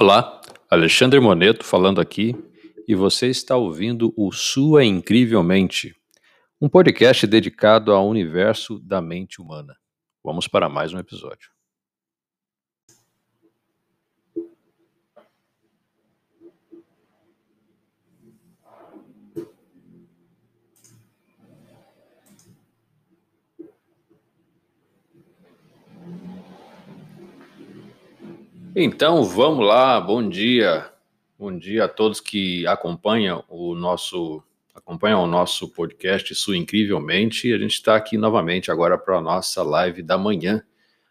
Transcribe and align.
Olá, 0.00 0.40
Alexandre 0.70 1.20
Moneto 1.20 1.62
falando 1.62 2.00
aqui 2.00 2.34
e 2.88 2.94
você 2.94 3.26
está 3.26 3.54
ouvindo 3.54 4.14
o 4.16 4.32
Sua 4.32 4.82
Incrivelmente, 4.82 5.94
um 6.58 6.70
podcast 6.70 7.26
dedicado 7.26 7.92
ao 7.92 8.08
universo 8.08 8.78
da 8.78 9.02
mente 9.02 9.42
humana. 9.42 9.76
Vamos 10.24 10.48
para 10.48 10.70
mais 10.70 10.94
um 10.94 10.98
episódio. 10.98 11.50
Então 28.76 29.24
vamos 29.24 29.66
lá, 29.66 30.00
bom 30.00 30.28
dia. 30.28 30.92
Bom 31.36 31.58
dia 31.58 31.86
a 31.86 31.88
todos 31.88 32.20
que 32.20 32.64
acompanham 32.68 33.44
o 33.48 33.74
nosso 33.74 34.44
acompanham 34.72 35.24
o 35.24 35.26
nosso 35.26 35.68
podcast 35.68 36.32
Sua 36.36 36.56
Incrivelmente. 36.56 37.52
A 37.52 37.58
gente 37.58 37.72
está 37.72 37.96
aqui 37.96 38.16
novamente 38.16 38.70
agora 38.70 38.96
para 38.96 39.16
a 39.16 39.20
nossa 39.20 39.64
live 39.64 40.04
da 40.04 40.16
manhã. 40.16 40.62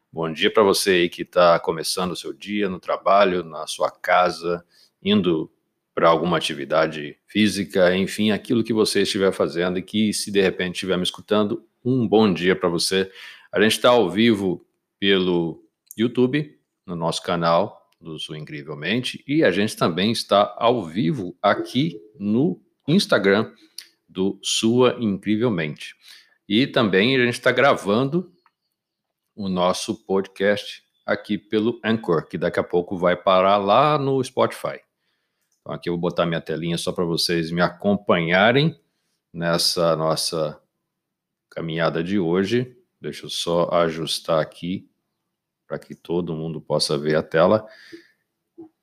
Bom 0.10 0.32
dia 0.32 0.50
para 0.50 0.64
você 0.64 0.92
aí 0.92 1.10
que 1.10 1.24
está 1.24 1.60
começando 1.60 2.12
o 2.12 2.16
seu 2.16 2.32
dia 2.32 2.70
no 2.70 2.80
trabalho, 2.80 3.44
na 3.44 3.68
sua 3.68 3.92
casa, 3.92 4.66
indo 5.04 5.52
para 5.94 6.08
alguma 6.08 6.38
atividade 6.38 7.18
física, 7.28 7.94
enfim, 7.94 8.32
aquilo 8.32 8.64
que 8.64 8.72
você 8.72 9.02
estiver 9.02 9.34
fazendo 9.34 9.78
e 9.78 9.82
que 9.82 10.14
se 10.14 10.32
de 10.32 10.40
repente 10.40 10.76
estiver 10.76 10.96
me 10.96 11.04
escutando, 11.04 11.66
um 11.84 12.08
bom 12.08 12.34
dia 12.34 12.56
para 12.56 12.70
você. 12.70 13.12
A 13.52 13.62
gente 13.62 13.74
está 13.74 13.90
ao 13.90 14.10
vivo 14.10 14.66
pelo 14.98 15.62
YouTube, 15.98 16.59
no 16.90 16.96
nosso 16.96 17.22
canal 17.22 17.88
do 18.02 18.18
Sul 18.18 18.36
Incrivelmente 18.36 19.24
e 19.28 19.44
a 19.44 19.52
gente 19.52 19.78
também 19.78 20.12
está 20.12 20.56
ao 20.58 20.84
vivo 20.84 21.38
aqui 21.42 22.02
no 22.20 22.60
Instagram 22.88 23.54
do 24.08 24.40
Sua 24.42 24.98
Incrivelmente. 25.00 25.96
E 26.48 26.66
também 26.66 27.16
a 27.16 27.20
gente 27.20 27.36
está 27.36 27.52
gravando 27.52 28.34
o 29.36 29.48
nosso 29.48 30.04
podcast 30.06 30.84
aqui 31.06 31.38
pelo 31.38 31.80
Anchor, 31.86 32.28
que 32.28 32.38
daqui 32.38 32.60
a 32.60 32.64
pouco 32.64 32.98
vai 32.98 33.16
parar 33.16 33.58
lá 33.58 33.98
no 34.00 34.24
Spotify. 34.24 34.82
Então 35.62 35.74
aqui 35.74 35.90
eu 35.90 35.94
vou 35.94 36.02
botar 36.02 36.26
minha 36.26 36.42
telinha 36.42 36.78
só 36.78 36.92
para 36.92 37.06
vocês 37.06 37.52
me 37.52 37.62
acompanharem 37.62 38.80
nessa 39.32 39.96
nossa 39.96 40.60
caminhada 41.52 42.04
de 42.04 42.18
hoje. 42.18 42.76
Deixa 43.00 43.28
eu 43.28 43.30
só 43.30 43.70
ajustar 43.72 44.42
aqui 44.42 44.90
para 45.70 45.78
que 45.78 45.94
todo 45.94 46.36
mundo 46.36 46.60
possa 46.60 46.98
ver 46.98 47.16
a 47.16 47.22
tela. 47.22 47.64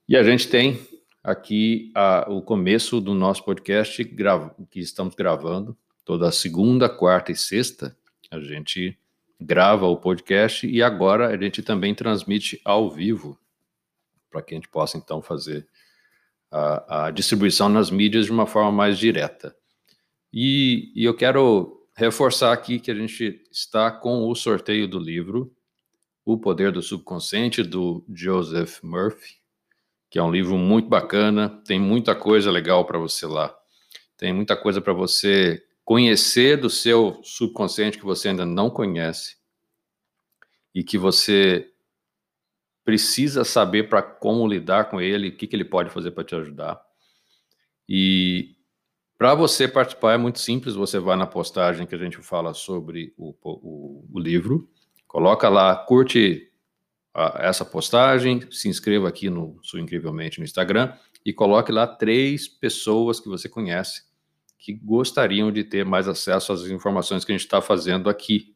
E 0.09 0.17
a 0.17 0.23
gente 0.23 0.49
tem 0.49 0.79
aqui 1.23 1.91
a, 1.97 2.31
o 2.31 2.41
começo 2.41 3.01
do 3.01 3.13
nosso 3.13 3.45
podcast 3.45 4.05
que 4.71 4.79
estamos 4.79 5.17
gravando 5.17 5.77
toda 6.05 6.31
segunda, 6.31 6.89
quarta 6.89 7.33
e 7.33 7.37
sexta. 7.37 7.99
A 8.31 8.39
gente 8.39 8.97
grava 9.41 9.87
o 9.87 9.97
podcast 9.97 10.65
e 10.65 10.81
agora 10.81 11.27
a 11.27 11.37
gente 11.37 11.61
também 11.61 11.93
transmite 11.93 12.61
ao 12.65 12.89
vivo 12.89 13.37
para 14.31 14.41
que 14.41 14.55
a 14.55 14.57
gente 14.57 14.69
possa 14.69 14.97
então 14.97 15.21
fazer 15.21 15.67
a, 16.53 17.07
a, 17.07 17.11
distribuição 17.11 17.69
nas 17.69 17.91
mídias 17.91 18.27
de 18.27 18.31
uma 18.33 18.47
forma 18.47 18.71
mais 18.71 18.97
direta. 18.97 19.57
E, 20.33 20.93
e 20.95 21.05
eu 21.05 21.17
quero 21.17 21.85
reforçar 21.97 22.53
aqui 22.53 22.79
que 22.79 22.93
a 22.93 22.95
gente 22.95 23.43
está 23.51 23.91
com 23.91 24.29
o 24.29 24.35
sorteio 24.37 24.87
do 24.87 25.01
livro 25.01 25.56
o 26.27 26.37
Poder 26.37 26.73
do 26.73 26.83
Subconsciente, 26.83 27.63
do 27.63 28.05
Joseph 28.13 28.83
Murphy, 28.83 29.37
que 30.11 30.19
é 30.19 30.23
um 30.23 30.33
livro 30.33 30.59
muito 30.59 30.89
bacana, 30.89 31.49
tem 31.65 31.79
muita 31.79 32.17
coisa 32.17 32.51
legal 32.51 32.85
para 32.85 32.99
você 32.99 33.27
lá. 33.27 33.57
Tem 34.17 34.33
muita 34.33 34.57
coisa 34.57 34.81
para 34.81 34.93
você 34.93 35.65
conhecer 35.85 36.57
do 36.57 36.69
seu 36.69 37.21
subconsciente 37.23 37.97
que 37.97 38.05
você 38.05 38.31
ainda 38.31 38.45
não 38.45 38.69
conhece 38.69 39.37
e 40.75 40.83
que 40.83 40.99
você 40.99 41.73
precisa 42.85 43.45
saber 43.45 43.89
para 43.89 44.03
como 44.03 44.49
lidar 44.49 44.91
com 44.91 45.01
ele, 45.01 45.29
o 45.29 45.37
que, 45.37 45.47
que 45.47 45.55
ele 45.55 45.65
pode 45.65 45.91
fazer 45.91 46.11
para 46.11 46.25
te 46.25 46.35
ajudar. 46.35 46.83
E 47.89 48.57
para 49.17 49.33
você 49.33 49.69
participar 49.69 50.15
é 50.15 50.19
muito 50.19 50.41
simples, 50.41 50.75
você 50.75 50.99
vai 50.99 51.17
na 51.17 51.27
postagem 51.27 51.87
que 51.87 51.95
a 51.95 51.99
gente 51.99 52.17
fala 52.17 52.53
sobre 52.53 53.15
o, 53.17 53.33
o, 53.43 54.09
o 54.13 54.19
livro, 54.19 54.69
Coloca 55.17 55.49
lá, 55.49 55.75
curte 55.75 56.53
essa 57.37 57.65
postagem, 57.65 58.43
se 58.51 58.69
inscreva 58.69 59.09
aqui 59.09 59.31
no 59.31 59.59
Sua 59.63 59.81
Incrivelmente 59.81 60.39
no 60.39 60.45
Instagram 60.45 60.93
e 61.25 61.33
coloque 61.33 61.73
lá 61.73 61.87
três 61.87 62.47
pessoas 62.47 63.19
que 63.19 63.27
você 63.27 63.49
conhece 63.49 64.03
que 64.59 64.75
gostariam 64.75 65.51
de 65.51 65.65
ter 65.65 65.87
mais 65.87 66.07
acesso 66.07 66.53
às 66.53 66.67
informações 66.67 67.25
que 67.25 67.33
a 67.33 67.35
gente 67.35 67.47
está 67.47 67.63
fazendo 67.63 68.11
aqui 68.11 68.55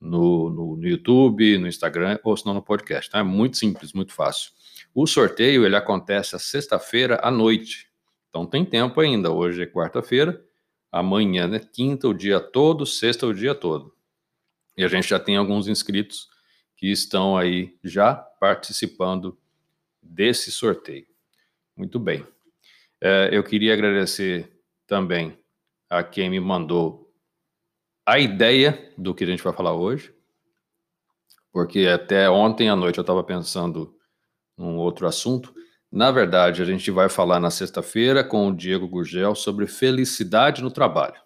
no, 0.00 0.50
no, 0.50 0.76
no, 0.76 0.88
YouTube, 0.88 1.56
no 1.56 1.68
Instagram 1.68 2.18
ou 2.24 2.36
se 2.36 2.44
não 2.44 2.54
no 2.54 2.62
podcast. 2.62 3.08
Tá? 3.08 3.20
É 3.20 3.22
muito 3.22 3.56
simples, 3.56 3.92
muito 3.92 4.12
fácil. 4.12 4.50
O 4.92 5.06
sorteio 5.06 5.64
ele 5.64 5.76
acontece 5.76 6.34
a 6.34 6.40
sexta-feira 6.40 7.20
à 7.22 7.30
noite. 7.30 7.86
Então 8.28 8.44
tem 8.44 8.64
tempo 8.64 9.00
ainda. 9.00 9.30
Hoje 9.30 9.62
é 9.62 9.66
quarta-feira, 9.66 10.44
amanhã 10.90 11.48
é 11.54 11.60
quinta 11.60 12.08
o 12.08 12.12
dia 12.12 12.40
todo, 12.40 12.84
sexta 12.84 13.24
o 13.24 13.32
dia 13.32 13.54
todo. 13.54 13.95
E 14.76 14.84
a 14.84 14.88
gente 14.88 15.08
já 15.08 15.18
tem 15.18 15.36
alguns 15.36 15.68
inscritos 15.68 16.28
que 16.76 16.90
estão 16.90 17.36
aí 17.36 17.76
já 17.82 18.14
participando 18.14 19.38
desse 20.02 20.52
sorteio. 20.52 21.06
Muito 21.76 21.98
bem. 21.98 22.26
É, 23.00 23.30
eu 23.32 23.42
queria 23.42 23.72
agradecer 23.72 24.52
também 24.86 25.38
a 25.88 26.02
quem 26.02 26.30
me 26.30 26.40
mandou 26.40 27.12
a 28.04 28.18
ideia 28.18 28.92
do 28.96 29.14
que 29.14 29.24
a 29.24 29.26
gente 29.26 29.42
vai 29.42 29.52
falar 29.52 29.74
hoje, 29.74 30.14
porque 31.52 31.86
até 31.86 32.28
ontem 32.30 32.68
à 32.68 32.76
noite 32.76 32.98
eu 32.98 33.02
estava 33.02 33.24
pensando 33.24 33.96
num 34.56 34.76
outro 34.76 35.06
assunto. 35.06 35.54
Na 35.90 36.10
verdade, 36.10 36.62
a 36.62 36.64
gente 36.64 36.90
vai 36.90 37.08
falar 37.08 37.40
na 37.40 37.50
sexta-feira 37.50 38.22
com 38.22 38.48
o 38.48 38.54
Diego 38.54 38.88
Gurgel 38.88 39.34
sobre 39.34 39.66
felicidade 39.66 40.62
no 40.62 40.70
trabalho. 40.70 41.25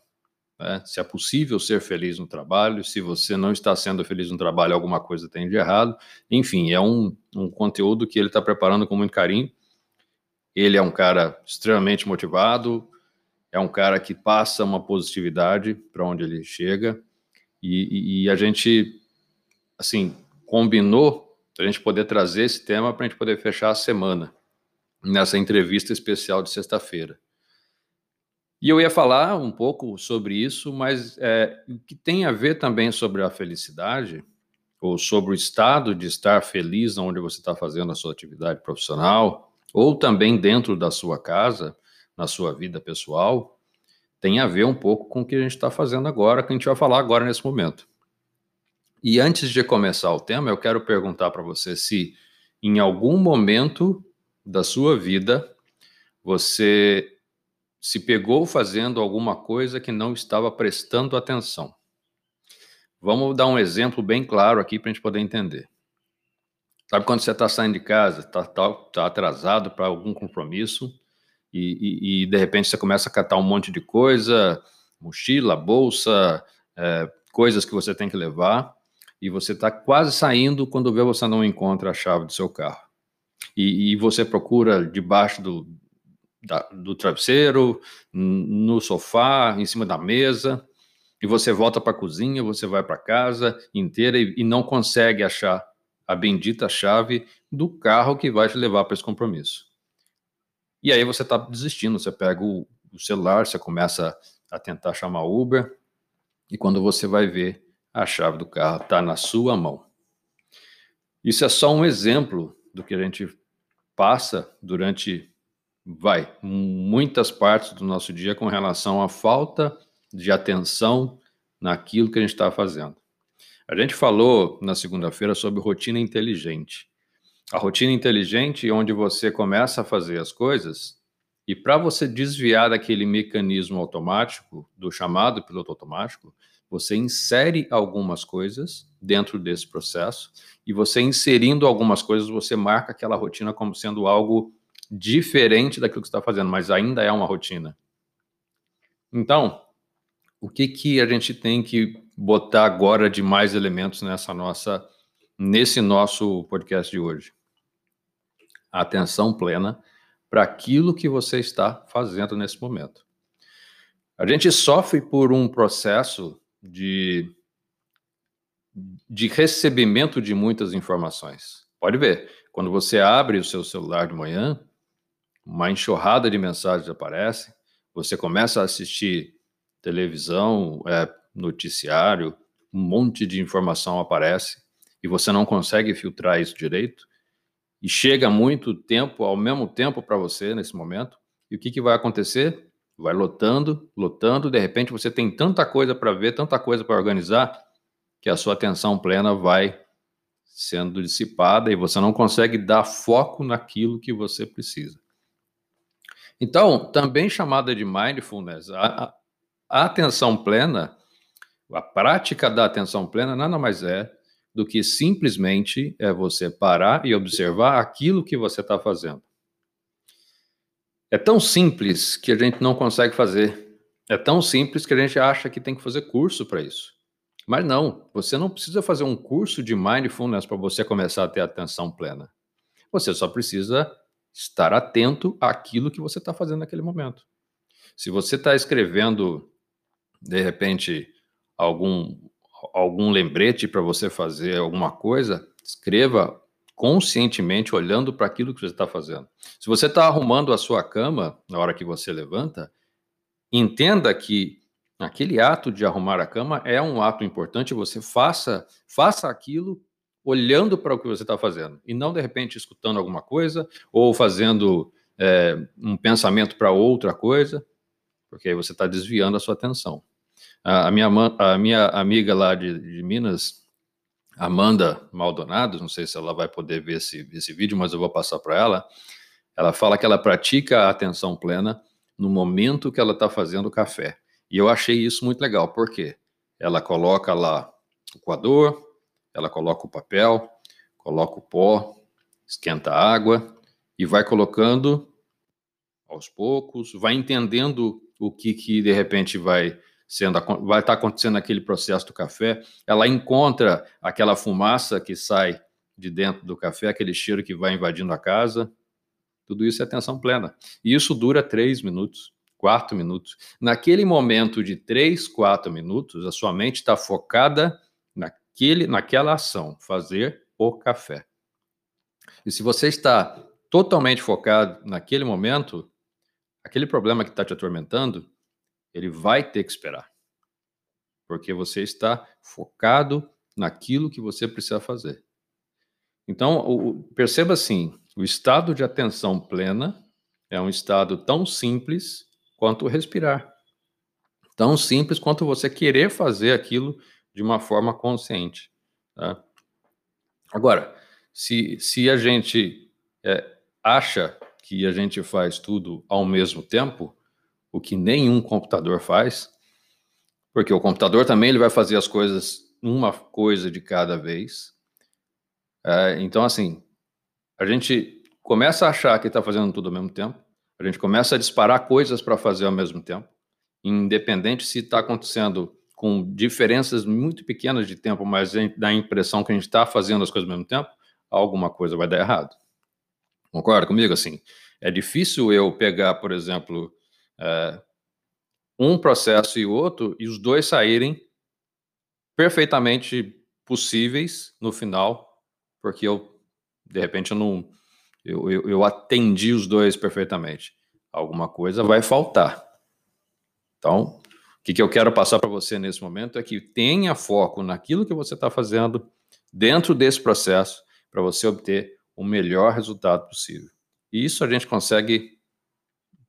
Né? 0.61 0.83
Se 0.85 1.01
é 1.01 1.03
possível 1.03 1.59
ser 1.59 1.81
feliz 1.81 2.19
no 2.19 2.27
trabalho, 2.27 2.85
se 2.85 3.01
você 3.01 3.35
não 3.35 3.51
está 3.51 3.75
sendo 3.75 4.05
feliz 4.05 4.31
no 4.31 4.37
trabalho, 4.37 4.75
alguma 4.75 5.01
coisa 5.01 5.27
tem 5.27 5.49
de 5.49 5.57
errado. 5.57 5.97
Enfim, 6.31 6.71
é 6.71 6.79
um, 6.79 7.17
um 7.35 7.51
conteúdo 7.51 8.07
que 8.07 8.19
ele 8.19 8.29
está 8.29 8.43
preparando 8.43 8.87
com 8.87 8.95
muito 8.95 9.11
carinho. 9.11 9.51
Ele 10.55 10.77
é 10.77 10.83
um 10.83 10.91
cara 10.91 11.41
extremamente 11.47 12.07
motivado, 12.07 12.87
é 13.51 13.59
um 13.59 13.69
cara 13.69 13.99
que 13.99 14.15
passa 14.15 14.63
uma 14.63 14.85
positividade 14.85 15.75
para 15.75 16.05
onde 16.05 16.25
ele 16.25 16.45
chega. 16.45 17.03
E, 17.63 18.23
e, 18.23 18.25
e, 18.25 18.31
a 18.31 18.37
gente, 18.37 19.01
assim, 19.79 20.15
combinou 20.45 21.39
para 21.57 21.65
a 21.65 21.67
gente 21.67 21.81
poder 21.81 22.05
trazer 22.05 22.45
esse 22.45 22.65
tema 22.65 22.93
para 22.93 23.07
a 23.07 23.09
gente 23.09 23.19
poder 23.19 23.39
fechar 23.39 23.71
a 23.71 23.75
semana 23.75 24.35
nessa 25.03 25.39
entrevista 25.39 25.93
especial 25.93 26.43
de 26.43 26.51
sexta-feira. 26.51 27.19
E 28.61 28.69
eu 28.69 28.81
ia 28.81 28.91
falar 28.91 29.37
um 29.37 29.51
pouco 29.51 29.97
sobre 29.97 30.35
isso, 30.35 30.73
mas 30.73 31.17
é, 31.19 31.63
que 31.87 31.95
tem 31.95 32.27
a 32.27 32.33
ver 32.33 32.59
também 32.59 32.93
sobre 32.93 33.23
a 33.23 33.31
felicidade, 33.31 34.23
ou 34.81 34.97
sobre 34.97 35.33
o 35.33 35.35
estado 35.35 35.95
de 35.95 36.07
estar 36.07 36.43
feliz 36.43 36.97
onde 36.97 37.21
você 37.21 37.39
está 37.39 37.55
fazendo 37.55 37.93
a 37.93 37.95
sua 37.95 38.13
atividade 38.13 38.63
profissional, 38.63 39.53
ou 39.73 39.95
também 39.95 40.39
dentro 40.39 40.75
da 40.75 40.91
sua 40.91 41.19
casa, 41.19 41.77
na 42.17 42.27
sua 42.27 42.55
vida 42.55 42.81
pessoal, 42.81 43.59
tem 44.21 44.41
a 44.41 44.47
ver 44.47 44.65
um 44.65 44.75
pouco 44.75 45.09
com 45.09 45.23
o 45.23 45.25
que 45.25 45.35
a 45.35 45.41
gente 45.41 45.53
está 45.53 45.71
fazendo 45.71 46.07
agora, 46.09 46.43
que 46.43 46.53
a 46.53 46.57
gente 46.57 46.67
vai 46.67 46.77
falar 46.77 46.99
agora 46.99 47.25
nesse 47.25 47.45
momento. 47.45 47.89
E 49.03 49.19
antes 49.19 49.49
de 49.49 49.65
começar 49.65 50.13
o 50.13 50.21
tema, 50.21 50.51
eu 50.51 50.59
quero 50.59 50.83
perguntar 50.83 51.31
para 51.31 51.43
você 51.43 51.75
se 51.75 52.15
em 52.63 52.79
algum 52.79 53.17
momento 53.17 54.05
da 54.45 54.63
sua 54.63 54.99
vida 54.99 55.51
você 56.23 57.17
se 57.81 57.99
pegou 57.99 58.45
fazendo 58.45 59.01
alguma 59.01 59.35
coisa 59.35 59.81
que 59.81 59.91
não 59.91 60.13
estava 60.13 60.51
prestando 60.51 61.17
atenção. 61.17 61.75
Vamos 63.01 63.35
dar 63.35 63.47
um 63.47 63.59
exemplo 63.59 64.03
bem 64.03 64.25
claro 64.25 64.61
aqui 64.61 64.79
para 64.79 64.91
a 64.91 64.93
gente 64.93 65.03
poder 65.03 65.21
entender. 65.21 65.69
Sabe 66.91 67.07
quando 67.07 67.21
você 67.21 67.31
está 67.31 67.49
saindo 67.49 67.75
de 67.75 67.81
casa, 67.81 68.21
está 68.21 68.45
tá, 68.45 68.73
tá 68.93 69.07
atrasado 69.07 69.71
para 69.71 69.87
algum 69.87 70.13
compromisso 70.13 70.93
e, 71.53 71.79
e, 71.81 72.23
e, 72.23 72.27
de 72.27 72.37
repente 72.37 72.69
você 72.69 72.77
começa 72.77 73.09
a 73.09 73.13
catar 73.13 73.37
um 73.37 73.43
monte 73.43 73.73
de 73.73 73.81
coisa, 73.81 74.63
mochila, 75.01 75.57
bolsa, 75.57 76.45
é, 76.77 77.11
coisas 77.33 77.65
que 77.65 77.73
você 77.73 77.95
tem 77.95 78.09
que 78.09 78.17
levar 78.17 78.75
e 79.23 79.31
você 79.31 79.53
está 79.53 79.71
quase 79.71 80.13
saindo 80.13 80.67
quando 80.67 80.93
vê 80.93 81.03
você 81.03 81.27
não 81.27 81.45
encontra 81.45 81.91
a 81.91 81.95
chave 81.95 82.27
do 82.27 82.33
seu 82.33 82.49
carro. 82.49 82.83
E, 83.57 83.93
e 83.93 83.97
você 83.97 84.25
procura 84.25 84.85
debaixo 84.85 85.41
do, 85.41 85.67
da, 86.43 86.69
do 86.73 86.95
travesseiro, 86.95 87.81
no 88.13 88.81
sofá, 88.81 89.55
em 89.59 89.67
cima 89.67 89.85
da 89.85 89.99
mesa, 89.99 90.67
e 91.23 91.27
você 91.27 91.53
volta 91.53 91.81
para 91.81 91.93
a 91.93 91.97
cozinha, 91.97 92.43
você 92.43 92.67
vai 92.67 92.83
para 92.83 92.97
casa 92.97 93.59
inteira 93.75 94.19
e, 94.19 94.35
e, 94.37 94.45
não 94.45 94.63
consegue 94.63 95.23
achar 95.23 95.63
a 96.07 96.15
bendita 96.15 96.69
chave 96.69 97.27
do 97.53 97.69
carro 97.69 98.17
que 98.17 98.31
vai 98.31 98.49
te 98.49 98.57
levar 98.57 98.85
para 98.85 98.95
esse 98.95 99.05
compromisso. 99.05 99.67
E 100.83 100.91
aí 100.93 101.05
você 101.05 101.23
está 101.23 101.37
desistindo, 101.37 101.99
você 101.99 102.11
pega 102.11 102.43
o, 102.43 102.67
o 102.93 102.99
celular, 102.99 103.47
você 103.47 103.59
começa 103.59 104.17
a 104.51 104.59
tentar 104.59 104.95
chamar 104.95 105.25
Uber, 105.25 105.79
e 106.51 106.57
quando 106.57 106.83
você 106.83 107.07
vai 107.07 107.27
ver, 107.27 107.63
a 107.93 108.07
chave 108.07 108.39
do 108.39 108.47
carro 108.47 108.83
está 108.83 109.03
na 109.03 109.17
sua 109.17 109.57
mão. 109.57 109.85
Isso 111.23 111.45
é 111.45 111.49
só 111.49 111.75
um 111.75 111.85
exemplo 111.85 112.57
do 112.73 112.83
que 112.83 112.95
a 112.95 112.99
gente 112.99 113.29
passa 113.95 114.51
durante, 114.63 115.30
vai, 115.99 116.33
muitas 116.43 117.31
partes 117.31 117.73
do 117.73 117.85
nosso 117.85 118.13
dia 118.13 118.35
com 118.35 118.47
relação 118.47 119.03
à 119.03 119.09
falta 119.09 119.77
de 120.13 120.31
atenção 120.31 121.19
naquilo 121.61 122.11
que 122.11 122.19
a 122.19 122.23
gente 122.23 122.31
está 122.31 122.51
fazendo. 122.51 122.97
A 123.69 123.77
gente 123.77 123.95
falou 123.95 124.59
na 124.63 124.75
segunda-feira 124.75 125.35
sobre 125.35 125.61
rotina 125.61 125.99
inteligente. 125.99 126.89
A 127.53 127.59
rotina 127.59 127.93
inteligente 127.93 128.69
é 128.69 128.73
onde 128.73 128.93
você 128.93 129.31
começa 129.31 129.81
a 129.81 129.85
fazer 129.85 130.21
as 130.21 130.33
coisas 130.33 130.99
e 131.47 131.55
para 131.55 131.77
você 131.77 132.07
desviar 132.07 132.71
daquele 132.71 133.05
mecanismo 133.05 133.81
automático, 133.81 134.69
do 134.77 134.91
chamado 134.91 135.43
piloto 135.43 135.73
automático, 135.73 136.33
você 136.69 136.95
insere 136.95 137.67
algumas 137.71 138.25
coisas 138.25 138.89
dentro 139.03 139.39
desse 139.39 139.67
processo 139.67 140.31
e 140.65 140.73
você 140.73 141.01
inserindo 141.01 141.67
algumas 141.67 142.03
coisas, 142.03 142.29
você 142.29 142.55
marca 142.55 142.93
aquela 142.93 143.17
rotina 143.17 143.53
como 143.53 143.75
sendo 143.75 144.07
algo 144.07 144.55
diferente 144.91 145.81
daquilo 145.81 146.03
que 146.03 146.09
você 146.09 146.17
está 146.17 146.23
fazendo, 146.23 146.51
mas 146.51 146.71
ainda 146.71 147.03
é 147.03 147.13
uma 147.13 147.27
rotina. 147.27 147.77
Então, 149.13 149.63
o 150.41 150.49
que, 150.49 150.67
que 150.69 151.01
a 151.01 151.07
gente 151.07 151.35
tem 151.35 151.63
que 151.63 152.03
botar 152.17 152.65
agora 152.65 153.09
de 153.09 153.23
mais 153.23 153.55
elementos 153.55 154.03
nessa 154.03 154.35
nossa, 154.35 154.89
nesse 155.39 155.81
nosso 155.81 156.45
podcast 156.45 156.91
de 156.91 156.99
hoje? 156.99 157.33
Atenção 158.73 159.35
plena 159.35 159.83
para 160.29 160.43
aquilo 160.43 160.95
que 160.95 161.09
você 161.09 161.41
está 161.41 161.85
fazendo 161.89 162.37
nesse 162.37 162.61
momento. 162.61 163.05
A 164.17 164.27
gente 164.27 164.51
sofre 164.53 165.01
por 165.01 165.33
um 165.33 165.49
processo 165.49 166.41
de, 166.63 167.35
de 169.09 169.27
recebimento 169.29 170.21
de 170.21 170.35
muitas 170.35 170.73
informações. 170.73 171.67
Pode 171.81 171.97
ver, 171.97 172.31
quando 172.53 172.71
você 172.71 173.01
abre 173.01 173.39
o 173.39 173.45
seu 173.45 173.65
celular 173.65 174.07
de 174.07 174.15
manhã, 174.15 174.61
uma 175.45 175.71
enxurrada 175.71 176.31
de 176.31 176.39
mensagens 176.39 176.89
aparece, 176.89 177.53
você 177.95 178.17
começa 178.17 178.61
a 178.61 178.65
assistir 178.65 179.35
televisão, 179.83 180.83
é, 180.87 181.09
noticiário, 181.35 182.37
um 182.73 182.81
monte 182.81 183.27
de 183.27 183.41
informação 183.41 183.99
aparece 183.99 184.63
e 185.03 185.09
você 185.09 185.33
não 185.33 185.45
consegue 185.45 185.95
filtrar 185.95 186.41
isso 186.41 186.55
direito 186.57 187.05
e 187.83 187.89
chega 187.89 188.31
muito 188.31 188.75
tempo 188.75 189.25
ao 189.25 189.37
mesmo 189.37 189.67
tempo 189.67 190.03
para 190.03 190.17
você 190.17 190.55
nesse 190.55 190.77
momento. 190.77 191.17
E 191.51 191.57
o 191.57 191.59
que, 191.59 191.71
que 191.71 191.81
vai 191.81 191.95
acontecer? 191.95 192.71
vai 193.01 193.15
lotando, 193.15 193.91
lotando, 193.97 194.51
de 194.51 194.59
repente 194.59 194.93
você 194.93 195.11
tem 195.11 195.35
tanta 195.35 195.65
coisa 195.65 195.95
para 195.95 196.13
ver, 196.13 196.33
tanta 196.33 196.59
coisa 196.59 196.85
para 196.85 196.97
organizar, 196.97 197.59
que 198.21 198.29
a 198.29 198.37
sua 198.37 198.53
atenção 198.53 198.99
plena 198.99 199.35
vai 199.35 199.81
sendo 200.45 201.03
dissipada 201.03 201.73
e 201.73 201.77
você 201.77 201.99
não 201.99 202.13
consegue 202.13 202.59
dar 202.59 202.85
foco 202.85 203.43
naquilo 203.43 203.99
que 203.99 204.13
você 204.13 204.45
precisa. 204.45 205.00
Então, 206.41 206.91
também 206.91 207.29
chamada 207.29 207.75
de 207.75 207.85
mindfulness, 207.85 208.71
a, 208.71 209.13
a 209.69 209.85
atenção 209.85 210.37
plena, 210.37 210.97
a 211.73 211.83
prática 211.83 212.49
da 212.49 212.65
atenção 212.65 213.07
plena 213.07 213.37
nada 213.37 213.59
mais 213.59 213.83
é 213.83 214.11
do 214.55 214.67
que 214.67 214.83
simplesmente 214.83 215.95
é 215.99 216.13
você 216.13 216.51
parar 216.51 217.05
e 217.05 217.15
observar 217.15 217.79
aquilo 217.79 218.25
que 218.25 218.37
você 218.37 218.63
está 218.63 218.79
fazendo. 218.79 219.23
É 221.11 221.19
tão 221.19 221.39
simples 221.39 222.17
que 222.17 222.33
a 222.33 222.37
gente 222.37 222.63
não 222.63 222.75
consegue 222.75 223.15
fazer. 223.15 223.69
É 224.09 224.17
tão 224.17 224.41
simples 224.41 224.87
que 224.87 224.95
a 224.95 224.97
gente 224.97 225.19
acha 225.19 225.51
que 225.51 225.61
tem 225.61 225.75
que 225.75 225.83
fazer 225.83 226.03
curso 226.03 226.47
para 226.47 226.63
isso. 226.63 226.93
Mas 227.47 227.65
não, 227.65 228.09
você 228.15 228.39
não 228.39 228.49
precisa 228.49 228.81
fazer 228.81 229.05
um 229.05 229.17
curso 229.17 229.63
de 229.63 229.75
mindfulness 229.75 230.47
para 230.47 230.57
você 230.57 230.85
começar 230.85 231.25
a 231.25 231.29
ter 231.29 231.41
atenção 231.41 231.91
plena. 231.91 232.31
Você 232.93 233.13
só 233.15 233.29
precisa 233.29 233.91
estar 234.33 234.73
atento 234.73 235.37
àquilo 235.41 235.91
que 235.91 236.01
você 236.01 236.19
está 236.19 236.33
fazendo 236.33 236.61
naquele 236.61 236.83
momento. 236.83 237.25
Se 237.97 238.11
você 238.11 238.37
está 238.37 238.55
escrevendo, 238.55 239.51
de 240.23 240.41
repente, 240.41 241.09
algum, 241.57 242.17
algum 242.73 243.11
lembrete 243.11 243.69
para 243.69 243.81
você 243.81 244.09
fazer 244.09 244.57
alguma 244.57 244.91
coisa, 244.93 245.47
escreva 245.63 246.41
conscientemente 246.75 247.75
olhando 247.75 248.13
para 248.13 248.27
aquilo 248.27 248.55
que 248.55 248.61
você 248.61 248.67
está 248.69 248.87
fazendo. 248.87 249.29
Se 249.59 249.67
você 249.67 249.87
está 249.87 250.07
arrumando 250.07 250.53
a 250.53 250.57
sua 250.57 250.83
cama 250.83 251.39
na 251.49 251.59
hora 251.59 251.75
que 251.75 251.85
você 251.85 252.11
levanta, 252.11 252.73
entenda 253.53 254.15
que 254.15 254.61
aquele 254.99 255.39
ato 255.39 255.71
de 255.71 255.85
arrumar 255.85 256.21
a 256.21 256.27
cama 256.27 256.63
é 256.65 256.81
um 256.81 257.03
ato 257.03 257.23
importante. 257.23 257.75
Você 257.75 258.01
faça 258.01 258.67
faça 258.87 259.29
aquilo 259.29 259.83
olhando 260.25 260.77
para 260.77 260.95
o 260.95 260.99
que 260.99 261.09
você 261.09 261.23
está 261.23 261.39
fazendo 261.39 261.81
e 261.87 261.95
não 261.95 262.13
de 262.13 262.21
repente 262.21 262.59
escutando 262.59 262.99
alguma 262.99 263.23
coisa 263.23 263.69
ou 263.93 264.13
fazendo 264.13 264.93
é, 265.19 265.57
um 265.79 265.97
pensamento 265.97 266.57
para 266.57 266.71
outra 266.71 267.13
coisa, 267.13 267.65
porque 268.29 268.49
aí 268.49 268.55
você 268.55 268.73
está 268.73 268.87
desviando 268.87 269.37
a 269.37 269.41
sua 269.41 269.55
atenção. 269.55 270.03
A, 270.63 270.89
a, 270.89 270.91
minha, 270.91 271.07
a 271.07 271.59
minha 271.59 271.87
amiga 271.89 272.35
lá 272.35 272.55
de, 272.55 272.79
de 272.79 273.03
Minas, 273.03 273.67
Amanda 274.37 275.09
Maldonado, 275.13 275.79
não 275.79 275.89
sei 275.89 276.07
se 276.07 276.17
ela 276.17 276.33
vai 276.33 276.49
poder 276.49 276.81
ver 276.81 276.99
esse, 276.99 277.29
esse 277.33 277.53
vídeo, 277.53 277.77
mas 277.77 277.93
eu 277.93 277.99
vou 277.99 278.09
passar 278.09 278.39
para 278.39 278.57
ela. 278.57 278.89
Ela 279.57 279.73
fala 279.73 279.99
que 279.99 280.07
ela 280.07 280.17
pratica 280.17 280.83
a 280.83 280.91
atenção 280.91 281.37
plena 281.37 281.83
no 282.17 282.31
momento 282.31 282.93
que 282.93 283.01
ela 283.01 283.13
está 283.13 283.29
fazendo 283.29 283.67
o 283.67 283.71
café. 283.71 284.19
E 284.51 284.57
eu 284.57 284.69
achei 284.69 284.97
isso 284.97 285.25
muito 285.25 285.41
legal, 285.41 285.73
porque 285.73 286.17
ela 286.59 286.81
coloca 286.81 287.35
lá 287.35 287.71
o 288.15 288.21
coador, 288.21 288.90
ela 289.35 289.49
coloca 289.49 289.87
o 289.87 289.91
papel, 289.91 290.49
coloca 290.97 291.39
o 291.39 291.43
pó, 291.43 291.97
esquenta 292.47 292.91
a 292.91 293.13
água 293.13 293.57
e 293.99 294.05
vai 294.05 294.25
colocando 294.25 295.13
aos 296.09 296.29
poucos, 296.29 296.93
vai 296.93 297.15
entendendo 297.15 298.03
o 298.19 298.33
que, 298.33 298.53
que 298.53 298.83
de 298.83 298.93
repente 298.93 299.39
vai 299.39 299.79
sendo 300.11 300.41
vai 300.67 300.81
estar 300.81 300.95
acontecendo 300.95 301.39
aquele 301.39 301.61
processo 301.61 302.05
do 302.07 302.13
café, 302.13 302.61
ela 302.85 303.07
encontra 303.07 303.87
aquela 304.03 304.35
fumaça 304.35 305.01
que 305.01 305.15
sai 305.15 305.61
de 305.97 306.11
dentro 306.11 306.45
do 306.45 306.57
café, 306.57 306.89
aquele 306.89 307.15
cheiro 307.15 307.45
que 307.45 307.55
vai 307.55 307.75
invadindo 307.75 308.13
a 308.13 308.19
casa. 308.19 308.73
Tudo 309.47 309.65
isso 309.65 309.83
é 309.83 309.85
atenção 309.85 310.19
plena. 310.19 310.55
E 310.85 310.95
isso 310.95 311.15
dura 311.15 311.43
três 311.43 311.81
minutos, 311.81 312.33
quatro 312.57 312.97
minutos. 312.97 313.37
Naquele 313.61 314.05
momento 314.05 314.65
de 314.65 314.75
três, 314.75 315.29
quatro 315.29 315.71
minutos, 315.73 316.27
a 316.27 316.33
sua 316.33 316.53
mente 316.53 316.77
está 316.77 316.97
focada 316.97 317.79
naquele, 318.61 318.87
naquela 318.87 319.33
ação, 319.33 319.77
fazer 319.81 320.47
o 320.59 320.79
café. 320.79 321.27
E 322.45 322.53
se 322.53 322.63
você 322.63 322.89
está 322.89 323.43
totalmente 323.71 324.21
focado 324.21 324.85
naquele 324.85 325.25
momento, 325.25 325.91
aquele 326.63 326.87
problema 326.87 327.25
que 327.25 327.31
está 327.31 327.43
te 327.43 327.55
atormentando, 327.55 328.31
ele 328.93 329.09
vai 329.09 329.51
ter 329.51 329.65
que 329.65 329.71
esperar. 329.71 330.11
Porque 331.27 331.55
você 331.55 331.83
está 331.83 332.27
focado 332.43 333.31
naquilo 333.57 334.11
que 334.11 334.21
você 334.21 334.47
precisa 334.47 334.79
fazer. 334.79 335.25
Então, 336.29 336.59
o, 336.59 337.03
perceba 337.15 337.55
assim: 337.55 337.99
o 338.17 338.23
estado 338.23 338.75
de 338.75 338.85
atenção 338.85 339.41
plena 339.41 340.05
é 340.51 340.61
um 340.61 340.69
estado 340.69 341.25
tão 341.25 341.47
simples 341.47 342.27
quanto 342.57 342.87
respirar. 342.87 343.51
Tão 344.55 344.77
simples 344.77 345.19
quanto 345.19 345.47
você 345.47 345.71
querer 345.71 346.11
fazer 346.11 346.53
aquilo 346.53 346.99
de 347.35 347.43
uma 347.43 347.61
forma 347.61 347.95
consciente. 347.95 348.71
Tá? 349.15 349.43
Agora, 350.53 350.95
se, 351.33 351.79
se 351.79 352.11
a 352.11 352.17
gente 352.17 352.91
é, 353.25 353.59
acha 353.83 354.37
que 354.63 354.87
a 354.87 354.93
gente 354.93 355.23
faz 355.23 355.59
tudo 355.59 356.05
ao 356.09 356.25
mesmo 356.25 356.63
tempo, 356.63 357.17
o 357.73 357.81
que 357.81 357.97
nenhum 357.97 358.41
computador 358.41 359.01
faz, 359.01 359.51
porque 360.53 360.73
o 360.73 360.81
computador 360.81 361.25
também 361.25 361.51
ele 361.51 361.59
vai 361.59 361.71
fazer 361.71 361.97
as 361.97 362.09
coisas 362.09 362.69
uma 362.83 363.13
coisa 363.13 363.71
de 363.71 363.81
cada 363.81 364.17
vez. 364.17 364.75
É, 365.85 366.21
então, 366.21 366.45
assim, 366.45 366.83
a 367.59 367.65
gente 367.65 368.23
começa 368.43 368.87
a 368.87 368.91
achar 368.91 369.19
que 369.19 369.29
está 369.29 369.43
fazendo 369.43 369.73
tudo 369.73 369.89
ao 369.89 369.93
mesmo 369.93 370.11
tempo, 370.11 370.39
a 370.79 370.85
gente 370.85 370.99
começa 370.99 371.35
a 371.35 371.39
disparar 371.39 371.87
coisas 371.87 372.23
para 372.23 372.37
fazer 372.37 372.65
ao 372.65 372.73
mesmo 372.73 373.03
tempo, 373.03 373.29
independente 373.85 374.65
se 374.67 374.81
está 374.81 374.99
acontecendo 374.99 375.77
com 376.01 376.35
diferenças 376.35 377.05
muito 377.05 377.45
pequenas 377.45 377.87
de 377.87 377.95
tempo, 377.95 378.25
mas 378.25 378.53
dá 378.77 378.89
a 378.89 378.93
impressão 378.93 379.45
que 379.45 379.53
a 379.53 379.55
gente 379.55 379.67
está 379.67 379.85
fazendo 379.85 380.25
as 380.25 380.31
coisas 380.31 380.49
ao 380.49 380.57
mesmo 380.57 380.67
tempo, 380.67 380.89
alguma 381.31 381.69
coisa 381.69 381.97
vai 381.97 382.09
dar 382.09 382.19
errado. 382.19 382.57
Concorda 383.53 383.87
comigo? 383.87 384.13
Assim, 384.13 384.41
é 384.81 384.91
difícil 384.91 385.53
eu 385.53 385.71
pegar, 385.73 386.15
por 386.15 386.33
exemplo, 386.33 386.91
é, 387.39 387.83
um 388.79 388.97
processo 388.97 389.59
e 389.59 389.67
outro, 389.67 390.17
e 390.19 390.27
os 390.27 390.39
dois 390.39 390.67
saírem 390.67 391.21
perfeitamente 392.35 393.37
possíveis 393.67 394.55
no 394.59 394.73
final 394.73 395.31
porque 395.81 396.07
eu, 396.07 396.39
de 396.87 397.01
repente, 397.01 397.31
eu 397.31 397.37
não. 397.37 397.69
Eu, 398.25 398.51
eu, 398.51 398.69
eu 398.69 398.85
atendi 398.85 399.53
os 399.53 399.67
dois 399.67 399.97
perfeitamente. 399.97 400.75
Alguma 401.11 401.49
coisa 401.49 401.83
vai 401.83 402.03
faltar. 402.03 402.63
Então, 403.79 404.20
o 404.61 404.63
que, 404.63 404.75
que 404.75 404.83
eu 404.83 404.91
quero 404.91 405.11
passar 405.11 405.39
para 405.39 405.49
você 405.49 405.79
nesse 405.79 406.03
momento 406.03 406.39
é 406.39 406.43
que 406.43 406.61
tenha 406.61 407.15
foco 407.15 407.63
naquilo 407.63 408.05
que 408.05 408.13
você 408.13 408.35
está 408.35 408.51
fazendo 408.51 409.11
dentro 409.51 409.95
desse 409.95 410.21
processo 410.21 410.83
para 411.11 411.23
você 411.23 411.47
obter 411.47 411.97
o 412.15 412.23
melhor 412.23 412.75
resultado 412.75 413.27
possível. 413.27 413.71
E 414.13 414.23
isso 414.23 414.45
a 414.45 414.49
gente 414.49 414.67
consegue 414.67 415.39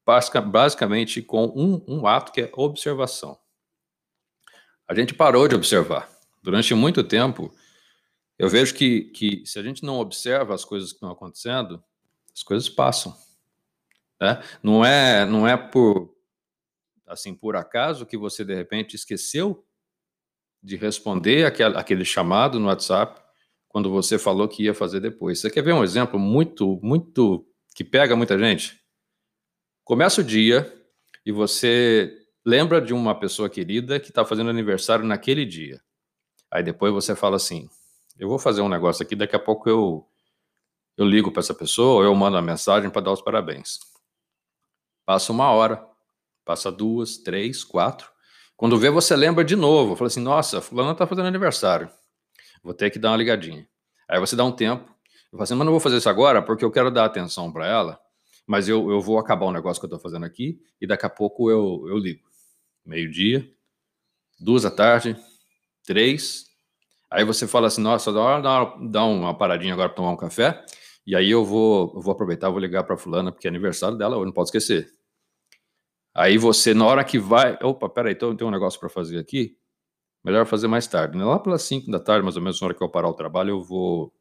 basicamente 0.06 1.22
com 1.22 1.46
um, 1.48 1.84
um 1.88 2.08
ato 2.08 2.32
que 2.32 2.42
é 2.42 2.52
observação. 2.56 3.38
A 4.88 4.96
gente 4.96 5.14
parou 5.14 5.48
de 5.48 5.56
observar. 5.56 6.10
Durante 6.42 6.74
muito 6.74 7.04
tempo, 7.04 7.54
eu 8.40 8.50
vejo 8.50 8.74
que, 8.74 9.12
que 9.12 9.46
se 9.46 9.60
a 9.60 9.64
gente 9.64 9.84
não 9.84 10.00
observa 10.00 10.56
as 10.56 10.66
coisas 10.66 10.90
que 10.90 10.96
estão 10.96 11.12
acontecendo, 11.12 11.84
as 12.34 12.44
coisas 12.44 12.70
passam. 12.70 13.16
Né? 14.20 14.42
Não 14.64 14.84
é 14.86 15.26
não 15.26 15.48
é 15.48 15.58
por 15.58 16.16
assim 17.12 17.36
por 17.36 17.56
acaso 17.56 18.06
que 18.06 18.18
você 18.18 18.46
de 18.46 18.56
repente 18.56 18.96
esqueceu 18.96 19.66
de 20.64 20.78
responder 20.78 21.46
aquele, 21.46 22.06
chamado 22.06 22.60
no 22.60 22.68
WhatsApp 22.68 23.22
quando 23.68 23.90
você 23.90 24.18
falou 24.18 24.48
que 24.48 24.64
ia 24.64 24.74
fazer 24.74 25.00
depois. 25.00 25.40
Você 25.40 25.50
quer 25.50 25.64
ver 25.64 25.74
um 25.74 25.84
exemplo 25.84 26.18
muito 26.20 26.80
muito 26.82 27.46
que 27.76 27.84
pega 27.84 28.16
muita 28.16 28.38
gente? 28.38 28.80
Começa 29.84 30.22
o 30.22 30.24
dia 30.24 30.72
e 31.26 31.32
você 31.32 32.18
lembra 32.46 32.82
de 32.82 32.94
uma 32.94 33.14
pessoa 33.20 33.50
querida 33.50 34.00
que 34.00 34.10
está 34.10 34.24
fazendo 34.24 34.50
aniversário 34.50 35.06
naquele 35.06 35.46
dia. 35.46 35.82
Aí 36.50 36.64
depois 36.64 36.94
você 36.94 37.16
fala 37.16 37.36
assim: 37.36 37.70
eu 38.18 38.30
vou 38.30 38.40
fazer 38.40 38.62
um 38.62 38.70
negócio 38.70 39.04
aqui, 39.04 39.16
daqui 39.16 39.36
a 39.36 39.40
pouco 39.40 39.70
eu, 39.70 40.08
eu 40.98 41.06
ligo 41.06 41.32
para 41.32 41.42
essa 41.42 41.54
pessoa, 41.54 42.06
eu 42.06 42.14
mando 42.16 42.36
uma 42.36 42.42
mensagem 42.42 42.90
para 42.90 43.02
dar 43.02 43.12
os 43.12 43.22
parabéns. 43.22 43.80
Passa 45.06 45.32
uma 45.32 45.50
hora, 45.52 45.91
passa 46.46 46.72
duas, 46.72 47.18
três, 47.18 47.64
quatro. 47.64 48.10
Quando 48.56 48.78
vê, 48.78 48.90
você 48.90 49.16
lembra 49.16 49.44
de 49.44 49.56
novo. 49.56 49.96
Fala 49.96 50.08
assim: 50.08 50.22
nossa, 50.22 50.62
fulano 50.62 50.92
está 50.92 51.08
fazendo 51.08 51.28
aniversário. 51.28 51.90
Vou 52.64 52.74
ter 52.74 52.90
que 52.90 53.00
dar 53.00 53.12
uma 53.12 53.18
ligadinha. 53.18 53.68
Aí 54.08 54.20
você 54.20 54.36
dá 54.36 54.44
um 54.44 54.52
tempo. 54.52 54.84
Eu 55.32 55.38
falo 55.38 55.44
assim, 55.44 55.56
mas 55.56 55.66
não 55.66 55.72
vou 55.72 55.80
fazer 55.80 55.98
isso 55.98 56.10
agora 56.10 56.42
porque 56.42 56.66
eu 56.66 56.72
quero 56.72 56.92
dar 56.92 57.06
atenção 57.06 57.52
para 57.52 57.66
ela 57.66 58.00
mas 58.52 58.68
eu, 58.68 58.92
eu 58.92 59.00
vou 59.00 59.18
acabar 59.18 59.46
o 59.46 59.52
negócio 59.52 59.80
que 59.80 59.86
eu 59.86 59.88
estou 59.88 60.00
fazendo 60.00 60.26
aqui 60.26 60.60
e 60.82 60.88
daqui 60.88 61.06
a 61.06 61.10
pouco 61.10 61.50
eu, 61.50 61.86
eu 61.88 61.98
ligo. 61.98 62.28
Meio-dia, 62.86 63.50
duas 64.38 64.64
da 64.64 64.70
tarde, 64.72 65.16
três. 65.86 66.48
Aí 67.10 67.24
você 67.24 67.48
fala 67.48 67.68
assim: 67.68 67.82
nossa, 67.82 68.12
dá 68.12 68.20
uma, 68.20 68.90
dá 68.90 69.06
uma 69.06 69.38
paradinha 69.38 69.74
agora 69.74 69.88
para 69.88 69.96
tomar 69.96 70.12
um 70.12 70.18
café. 70.18 70.66
E 71.08 71.16
aí 71.16 71.32
eu 71.32 71.46
vou, 71.46 71.94
eu 71.96 72.02
vou 72.02 72.12
aproveitar, 72.12 72.50
vou 72.50 72.60
ligar 72.60 72.84
para 72.84 72.98
fulana, 72.98 73.32
porque 73.32 73.48
é 73.48 73.50
aniversário 73.50 73.98
dela, 73.98 74.18
eu 74.18 74.26
não 74.26 74.34
posso 74.34 74.50
esquecer. 74.50 74.92
Aí 76.14 76.38
você, 76.38 76.74
na 76.74 76.86
hora 76.86 77.04
que 77.04 77.18
vai, 77.18 77.58
opa, 77.62 77.88
peraí, 77.88 78.14
então 78.14 78.36
tem 78.36 78.46
um 78.46 78.52
negócio 78.52 78.80
para 78.80 78.90
fazer 78.90 79.18
aqui, 79.18 79.58
melhor 80.24 80.46
fazer 80.46 80.68
mais 80.68 80.86
tarde. 80.88 81.18
Lá 81.18 81.40
pelas 81.40 81.62
5 81.64 81.90
da 81.90 82.00
tarde, 82.00 82.24
mais 82.24 82.36
ou 82.36 82.42
menos, 82.42 82.60
na 82.60 82.68
hora 82.68 82.76
que 82.76 82.84
eu 82.84 82.90
parar 82.90 83.10
o 83.10 83.14
trabalho, 83.14 83.52
eu 83.52 83.64
vou 83.64 84.14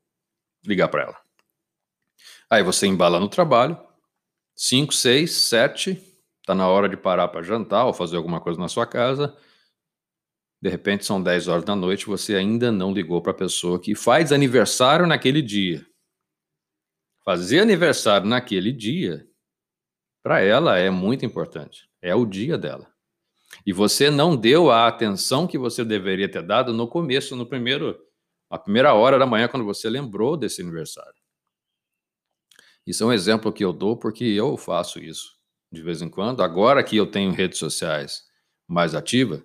ligar 0.64 0.88
para 0.88 1.02
ela. 1.02 1.20
Aí 2.48 2.62
você 2.62 2.86
embala 2.86 3.18
no 3.18 3.28
trabalho, 3.28 3.78
5, 4.54 4.92
6, 4.92 5.30
7, 5.32 5.90
está 6.40 6.54
na 6.54 6.68
hora 6.68 6.88
de 6.88 6.96
parar 6.96 7.28
para 7.28 7.42
jantar 7.42 7.86
ou 7.86 7.94
fazer 7.94 8.16
alguma 8.16 8.40
coisa 8.40 8.60
na 8.60 8.68
sua 8.68 8.86
casa. 8.86 9.36
De 10.62 10.68
repente 10.68 11.04
são 11.06 11.22
10 11.22 11.48
horas 11.48 11.64
da 11.64 11.74
noite, 11.74 12.06
você 12.06 12.34
ainda 12.34 12.70
não 12.70 12.92
ligou 12.92 13.22
para 13.22 13.32
a 13.32 13.36
pessoa 13.36 13.80
que 13.80 13.94
faz 13.94 14.32
aniversário 14.32 15.06
naquele 15.06 15.40
dia. 15.40 15.86
Fazer 17.24 17.60
aniversário 17.60 18.26
naquele 18.26 18.72
dia, 18.72 19.29
para 20.22 20.40
ela 20.40 20.78
é 20.78 20.90
muito 20.90 21.24
importante. 21.24 21.88
É 22.02 22.14
o 22.14 22.26
dia 22.26 22.56
dela. 22.58 22.86
E 23.66 23.72
você 23.72 24.10
não 24.10 24.36
deu 24.36 24.70
a 24.70 24.86
atenção 24.86 25.46
que 25.46 25.58
você 25.58 25.84
deveria 25.84 26.30
ter 26.30 26.42
dado 26.42 26.72
no 26.72 26.88
começo, 26.88 27.36
no 27.36 27.46
primeiro, 27.46 27.98
a 28.48 28.58
primeira 28.58 28.94
hora 28.94 29.18
da 29.18 29.26
manhã, 29.26 29.48
quando 29.48 29.64
você 29.64 29.88
lembrou 29.88 30.36
desse 30.36 30.62
aniversário. 30.62 31.20
Isso 32.86 33.04
é 33.04 33.06
um 33.06 33.12
exemplo 33.12 33.52
que 33.52 33.64
eu 33.64 33.72
dou 33.72 33.96
porque 33.96 34.24
eu 34.24 34.56
faço 34.56 34.98
isso 34.98 35.38
de 35.72 35.82
vez 35.82 36.02
em 36.02 36.08
quando. 36.08 36.42
Agora 36.42 36.82
que 36.82 36.96
eu 36.96 37.06
tenho 37.06 37.32
redes 37.32 37.58
sociais 37.58 38.24
mais 38.66 38.94
ativas, 38.94 39.42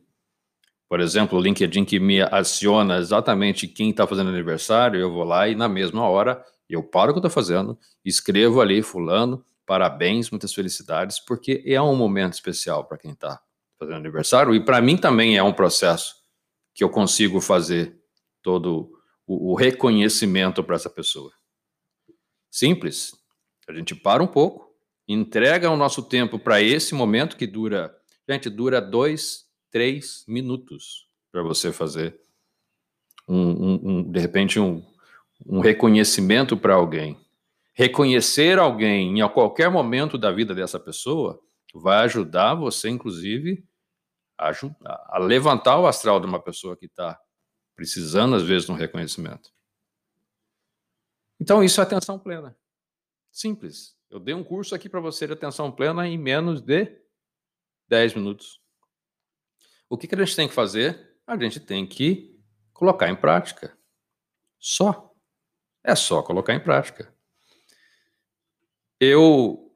por 0.87 0.99
exemplo, 0.99 1.37
o 1.37 1.41
LinkedIn 1.41 1.83
que 1.83 1.99
me 1.99 2.21
aciona 2.21 2.97
exatamente 2.97 3.67
quem 3.67 3.89
está 3.89 4.07
fazendo 4.07 4.29
aniversário, 4.29 4.99
eu 4.99 5.11
vou 5.11 5.23
lá 5.23 5.47
e 5.47 5.55
na 5.55 5.67
mesma 5.67 6.07
hora 6.07 6.43
eu 6.69 6.81
paro 6.83 7.11
o 7.11 7.13
que 7.13 7.17
eu 7.17 7.27
estou 7.27 7.31
fazendo, 7.31 7.77
escrevo 8.03 8.61
ali, 8.61 8.81
fulano, 8.81 9.43
parabéns, 9.65 10.29
muitas 10.29 10.53
felicidades, 10.53 11.19
porque 11.19 11.63
é 11.65 11.81
um 11.81 11.95
momento 11.95 12.33
especial 12.33 12.85
para 12.85 12.97
quem 12.97 13.11
está 13.11 13.41
fazendo 13.77 13.97
aniversário 13.97 14.53
e 14.55 14.63
para 14.63 14.81
mim 14.81 14.97
também 14.97 15.37
é 15.37 15.43
um 15.43 15.53
processo 15.53 16.15
que 16.73 16.83
eu 16.83 16.89
consigo 16.89 17.41
fazer 17.41 17.97
todo 18.41 18.91
o, 19.25 19.51
o 19.51 19.55
reconhecimento 19.55 20.63
para 20.63 20.75
essa 20.75 20.89
pessoa. 20.89 21.31
Simples, 22.51 23.13
a 23.67 23.73
gente 23.73 23.95
para 23.95 24.23
um 24.23 24.27
pouco, 24.27 24.73
entrega 25.07 25.69
o 25.69 25.77
nosso 25.77 26.03
tempo 26.03 26.39
para 26.39 26.61
esse 26.61 26.93
momento 26.93 27.37
que 27.37 27.47
dura, 27.47 27.95
gente, 28.29 28.49
dura 28.49 28.79
dois, 28.81 29.45
três 29.71 30.23
minutos 30.27 31.07
para 31.31 31.43
você 31.43 31.71
fazer 31.73 32.19
um, 33.27 33.37
um, 33.37 33.79
um, 33.83 34.11
de 34.11 34.19
repente 34.19 34.59
um, 34.59 34.85
um 35.45 35.59
reconhecimento 35.59 36.55
para 36.55 36.75
alguém. 36.75 37.17
Reconhecer 37.77 38.57
alguém 38.57 39.19
em 39.19 39.29
qualquer 39.29 39.69
momento 39.69 40.17
da 40.17 40.31
vida 40.31 40.55
dessa 40.55 40.79
pessoa 40.79 41.41
vai 41.73 42.05
ajudar 42.05 42.55
você, 42.55 42.87
inclusive, 42.89 43.67
a, 44.37 44.49
a 45.09 45.19
levantar 45.19 45.77
o 45.77 45.85
astral 45.85 46.21
de 46.21 46.25
uma 46.25 46.41
pessoa 46.41 46.77
que 46.77 46.85
está 46.85 47.19
precisando, 47.75 48.35
às 48.35 48.43
vezes, 48.43 48.65
de 48.65 48.71
um 48.71 48.75
reconhecimento. 48.75 49.51
Então, 51.37 51.61
isso 51.61 51.81
é 51.81 51.83
atenção 51.83 52.17
plena. 52.17 52.57
Simples. 53.29 53.97
Eu 54.09 54.21
dei 54.21 54.33
um 54.33 54.43
curso 54.43 54.73
aqui 54.73 54.87
para 54.87 55.01
você 55.01 55.27
de 55.27 55.33
atenção 55.33 55.69
plena 55.69 56.07
em 56.07 56.17
menos 56.17 56.61
de 56.61 56.97
10 57.89 58.13
minutos. 58.13 58.61
O 59.89 59.97
que, 59.97 60.07
que 60.07 60.15
a 60.15 60.23
gente 60.23 60.35
tem 60.35 60.47
que 60.47 60.53
fazer? 60.53 61.19
A 61.27 61.37
gente 61.37 61.59
tem 61.59 61.85
que 61.85 62.41
colocar 62.71 63.09
em 63.09 63.15
prática. 63.15 63.77
Só. 64.57 65.13
É 65.83 65.93
só 65.93 66.23
colocar 66.23 66.53
em 66.53 66.63
prática. 66.63 67.14
Eu, 69.05 69.71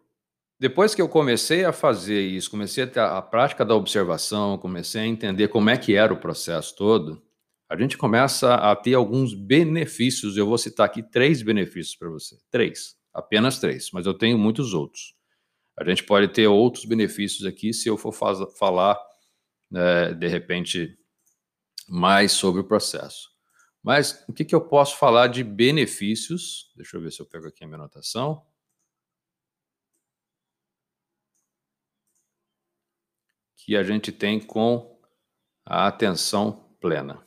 depois 0.59 0.95
que 0.95 1.01
eu 1.01 1.07
comecei 1.07 1.63
a 1.63 1.71
fazer 1.71 2.21
isso, 2.21 2.49
comecei 2.49 2.83
a 2.83 2.87
ter 2.87 2.99
a 2.99 3.21
prática 3.21 3.63
da 3.63 3.75
observação, 3.75 4.57
comecei 4.57 5.01
a 5.01 5.05
entender 5.05 5.47
como 5.49 5.69
é 5.69 5.77
que 5.77 5.95
era 5.95 6.13
o 6.13 6.19
processo 6.19 6.75
todo, 6.75 7.21
a 7.69 7.77
gente 7.77 7.97
começa 7.97 8.55
a 8.55 8.75
ter 8.75 8.95
alguns 8.95 9.35
benefícios. 9.35 10.35
Eu 10.35 10.47
vou 10.47 10.57
citar 10.57 10.87
aqui 10.87 11.03
três 11.03 11.43
benefícios 11.43 11.95
para 11.95 12.09
você. 12.09 12.35
Três. 12.49 12.97
Apenas 13.13 13.59
três, 13.59 13.91
mas 13.91 14.07
eu 14.07 14.13
tenho 14.13 14.37
muitos 14.37 14.73
outros. 14.73 15.13
A 15.77 15.83
gente 15.83 16.03
pode 16.03 16.27
ter 16.29 16.47
outros 16.47 16.85
benefícios 16.85 17.45
aqui 17.45 17.71
se 17.71 17.87
eu 17.87 17.97
for 17.97 18.11
falar, 18.11 18.99
né, 19.69 20.13
de 20.13 20.27
repente, 20.27 20.97
mais 21.87 22.31
sobre 22.31 22.61
o 22.61 22.67
processo. 22.67 23.29
Mas 23.83 24.25
o 24.27 24.33
que, 24.33 24.43
que 24.43 24.53
eu 24.53 24.61
posso 24.61 24.97
falar 24.97 25.27
de 25.27 25.43
benefícios? 25.43 26.71
Deixa 26.75 26.97
eu 26.97 27.01
ver 27.01 27.11
se 27.11 27.21
eu 27.21 27.25
pego 27.25 27.47
aqui 27.47 27.63
a 27.63 27.67
minha 27.67 27.77
anotação. 27.77 28.43
Que 33.59 33.75
a 33.75 33.83
gente 33.83 34.11
tem 34.11 34.39
com 34.39 34.99
a 35.65 35.87
atenção 35.87 36.75
plena. 36.79 37.23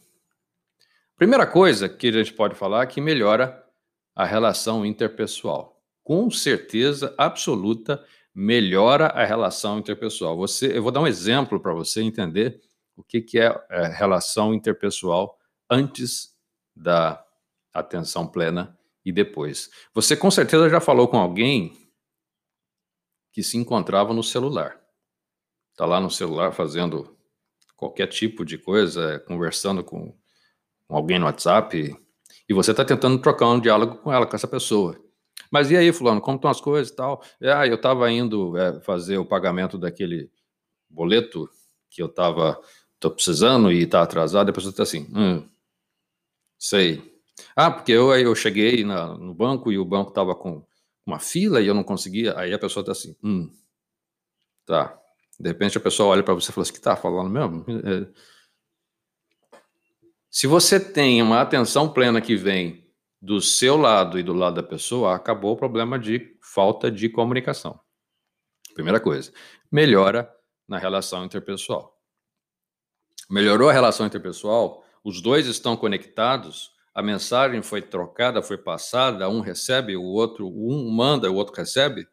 Primeira 1.16 1.46
coisa 1.46 1.88
que 1.88 2.08
a 2.08 2.12
gente 2.12 2.32
pode 2.32 2.54
falar 2.54 2.82
é 2.82 2.86
que 2.86 3.00
melhora 3.00 3.64
a 4.14 4.24
relação 4.24 4.84
interpessoal 4.84 5.72
com 6.02 6.30
certeza 6.30 7.14
absoluta 7.16 8.04
melhora 8.34 9.06
a 9.08 9.24
relação 9.24 9.78
interpessoal. 9.78 10.36
Você, 10.36 10.76
eu 10.76 10.82
vou 10.82 10.90
dar 10.90 11.00
um 11.00 11.06
exemplo 11.06 11.60
para 11.60 11.74
você 11.74 12.02
entender 12.02 12.60
o 12.96 13.02
que, 13.02 13.20
que 13.20 13.38
é, 13.38 13.54
é 13.70 13.86
relação 13.88 14.54
interpessoal 14.54 15.38
antes 15.70 16.34
da 16.74 17.24
atenção 17.72 18.26
plena 18.26 18.76
e 19.04 19.12
depois. 19.12 19.70
Você 19.94 20.16
com 20.16 20.30
certeza 20.30 20.68
já 20.68 20.80
falou 20.80 21.08
com 21.08 21.18
alguém 21.18 21.72
que 23.32 23.42
se 23.42 23.56
encontrava 23.56 24.12
no 24.12 24.22
celular. 24.22 24.81
Está 25.82 25.90
lá 25.90 25.98
no 25.98 26.08
celular 26.08 26.52
fazendo 26.52 27.12
qualquer 27.76 28.06
tipo 28.06 28.44
de 28.44 28.56
coisa, 28.56 29.18
conversando 29.26 29.82
com, 29.82 30.14
com 30.86 30.94
alguém 30.94 31.18
no 31.18 31.26
WhatsApp, 31.26 31.96
e 32.48 32.54
você 32.54 32.70
está 32.70 32.84
tentando 32.84 33.20
trocar 33.20 33.48
um 33.48 33.58
diálogo 33.58 33.96
com 33.96 34.12
ela, 34.12 34.24
com 34.24 34.36
essa 34.36 34.46
pessoa. 34.46 34.96
Mas 35.50 35.72
e 35.72 35.76
aí, 35.76 35.92
fulano, 35.92 36.20
como 36.20 36.36
estão 36.36 36.48
as 36.48 36.60
coisas 36.60 36.92
e 36.92 36.94
tal? 36.94 37.20
Ah, 37.42 37.66
eu 37.66 37.74
estava 37.74 38.08
indo 38.12 38.56
é, 38.56 38.80
fazer 38.82 39.18
o 39.18 39.26
pagamento 39.26 39.76
daquele 39.76 40.30
boleto 40.88 41.50
que 41.90 42.00
eu 42.00 42.06
estava 42.06 42.60
tô 43.00 43.10
precisando 43.10 43.72
e 43.72 43.82
está 43.82 44.02
atrasado. 44.02 44.46
Depois 44.46 44.64
você 44.64 44.70
está 44.70 44.84
assim, 44.84 45.08
hum, 45.12 45.48
sei. 46.56 47.20
Ah, 47.56 47.72
porque 47.72 47.90
eu, 47.90 48.14
eu 48.14 48.36
cheguei 48.36 48.84
na, 48.84 49.18
no 49.18 49.34
banco 49.34 49.72
e 49.72 49.78
o 49.80 49.84
banco 49.84 50.10
estava 50.10 50.32
com 50.36 50.64
uma 51.04 51.18
fila 51.18 51.60
e 51.60 51.66
eu 51.66 51.74
não 51.74 51.82
conseguia. 51.82 52.38
Aí 52.38 52.54
a 52.54 52.58
pessoa 52.60 52.82
está 52.82 52.92
assim, 52.92 53.16
hum, 53.20 53.50
tá. 54.64 55.01
De 55.42 55.48
repente 55.48 55.76
a 55.76 55.80
pessoa 55.80 56.10
olha 56.10 56.22
para 56.22 56.34
você 56.34 56.52
e 56.52 56.54
fala 56.54 56.62
assim, 56.62 56.72
que 56.72 56.80
tá 56.80 56.94
falando 56.94 57.28
mesmo? 57.28 57.66
É... 57.68 58.06
Se 60.30 60.46
você 60.46 60.78
tem 60.78 61.20
uma 61.20 61.40
atenção 61.40 61.92
plena 61.92 62.20
que 62.20 62.36
vem 62.36 62.88
do 63.20 63.40
seu 63.40 63.76
lado 63.76 64.20
e 64.20 64.22
do 64.22 64.32
lado 64.32 64.54
da 64.54 64.62
pessoa, 64.62 65.16
acabou 65.16 65.54
o 65.54 65.56
problema 65.56 65.98
de 65.98 66.38
falta 66.40 66.92
de 66.92 67.08
comunicação. 67.08 67.80
Primeira 68.72 69.00
coisa, 69.00 69.32
melhora 69.70 70.32
na 70.66 70.78
relação 70.78 71.24
interpessoal. 71.24 72.00
Melhorou 73.28 73.68
a 73.68 73.72
relação 73.72 74.06
interpessoal, 74.06 74.84
os 75.02 75.20
dois 75.20 75.46
estão 75.46 75.76
conectados, 75.76 76.70
a 76.94 77.02
mensagem 77.02 77.62
foi 77.62 77.82
trocada, 77.82 78.42
foi 78.42 78.58
passada, 78.58 79.28
um 79.28 79.40
recebe, 79.40 79.96
o 79.96 80.04
outro, 80.04 80.46
um 80.46 80.88
manda, 80.88 81.28
o 81.28 81.34
outro 81.34 81.52
recebe. 81.56 82.06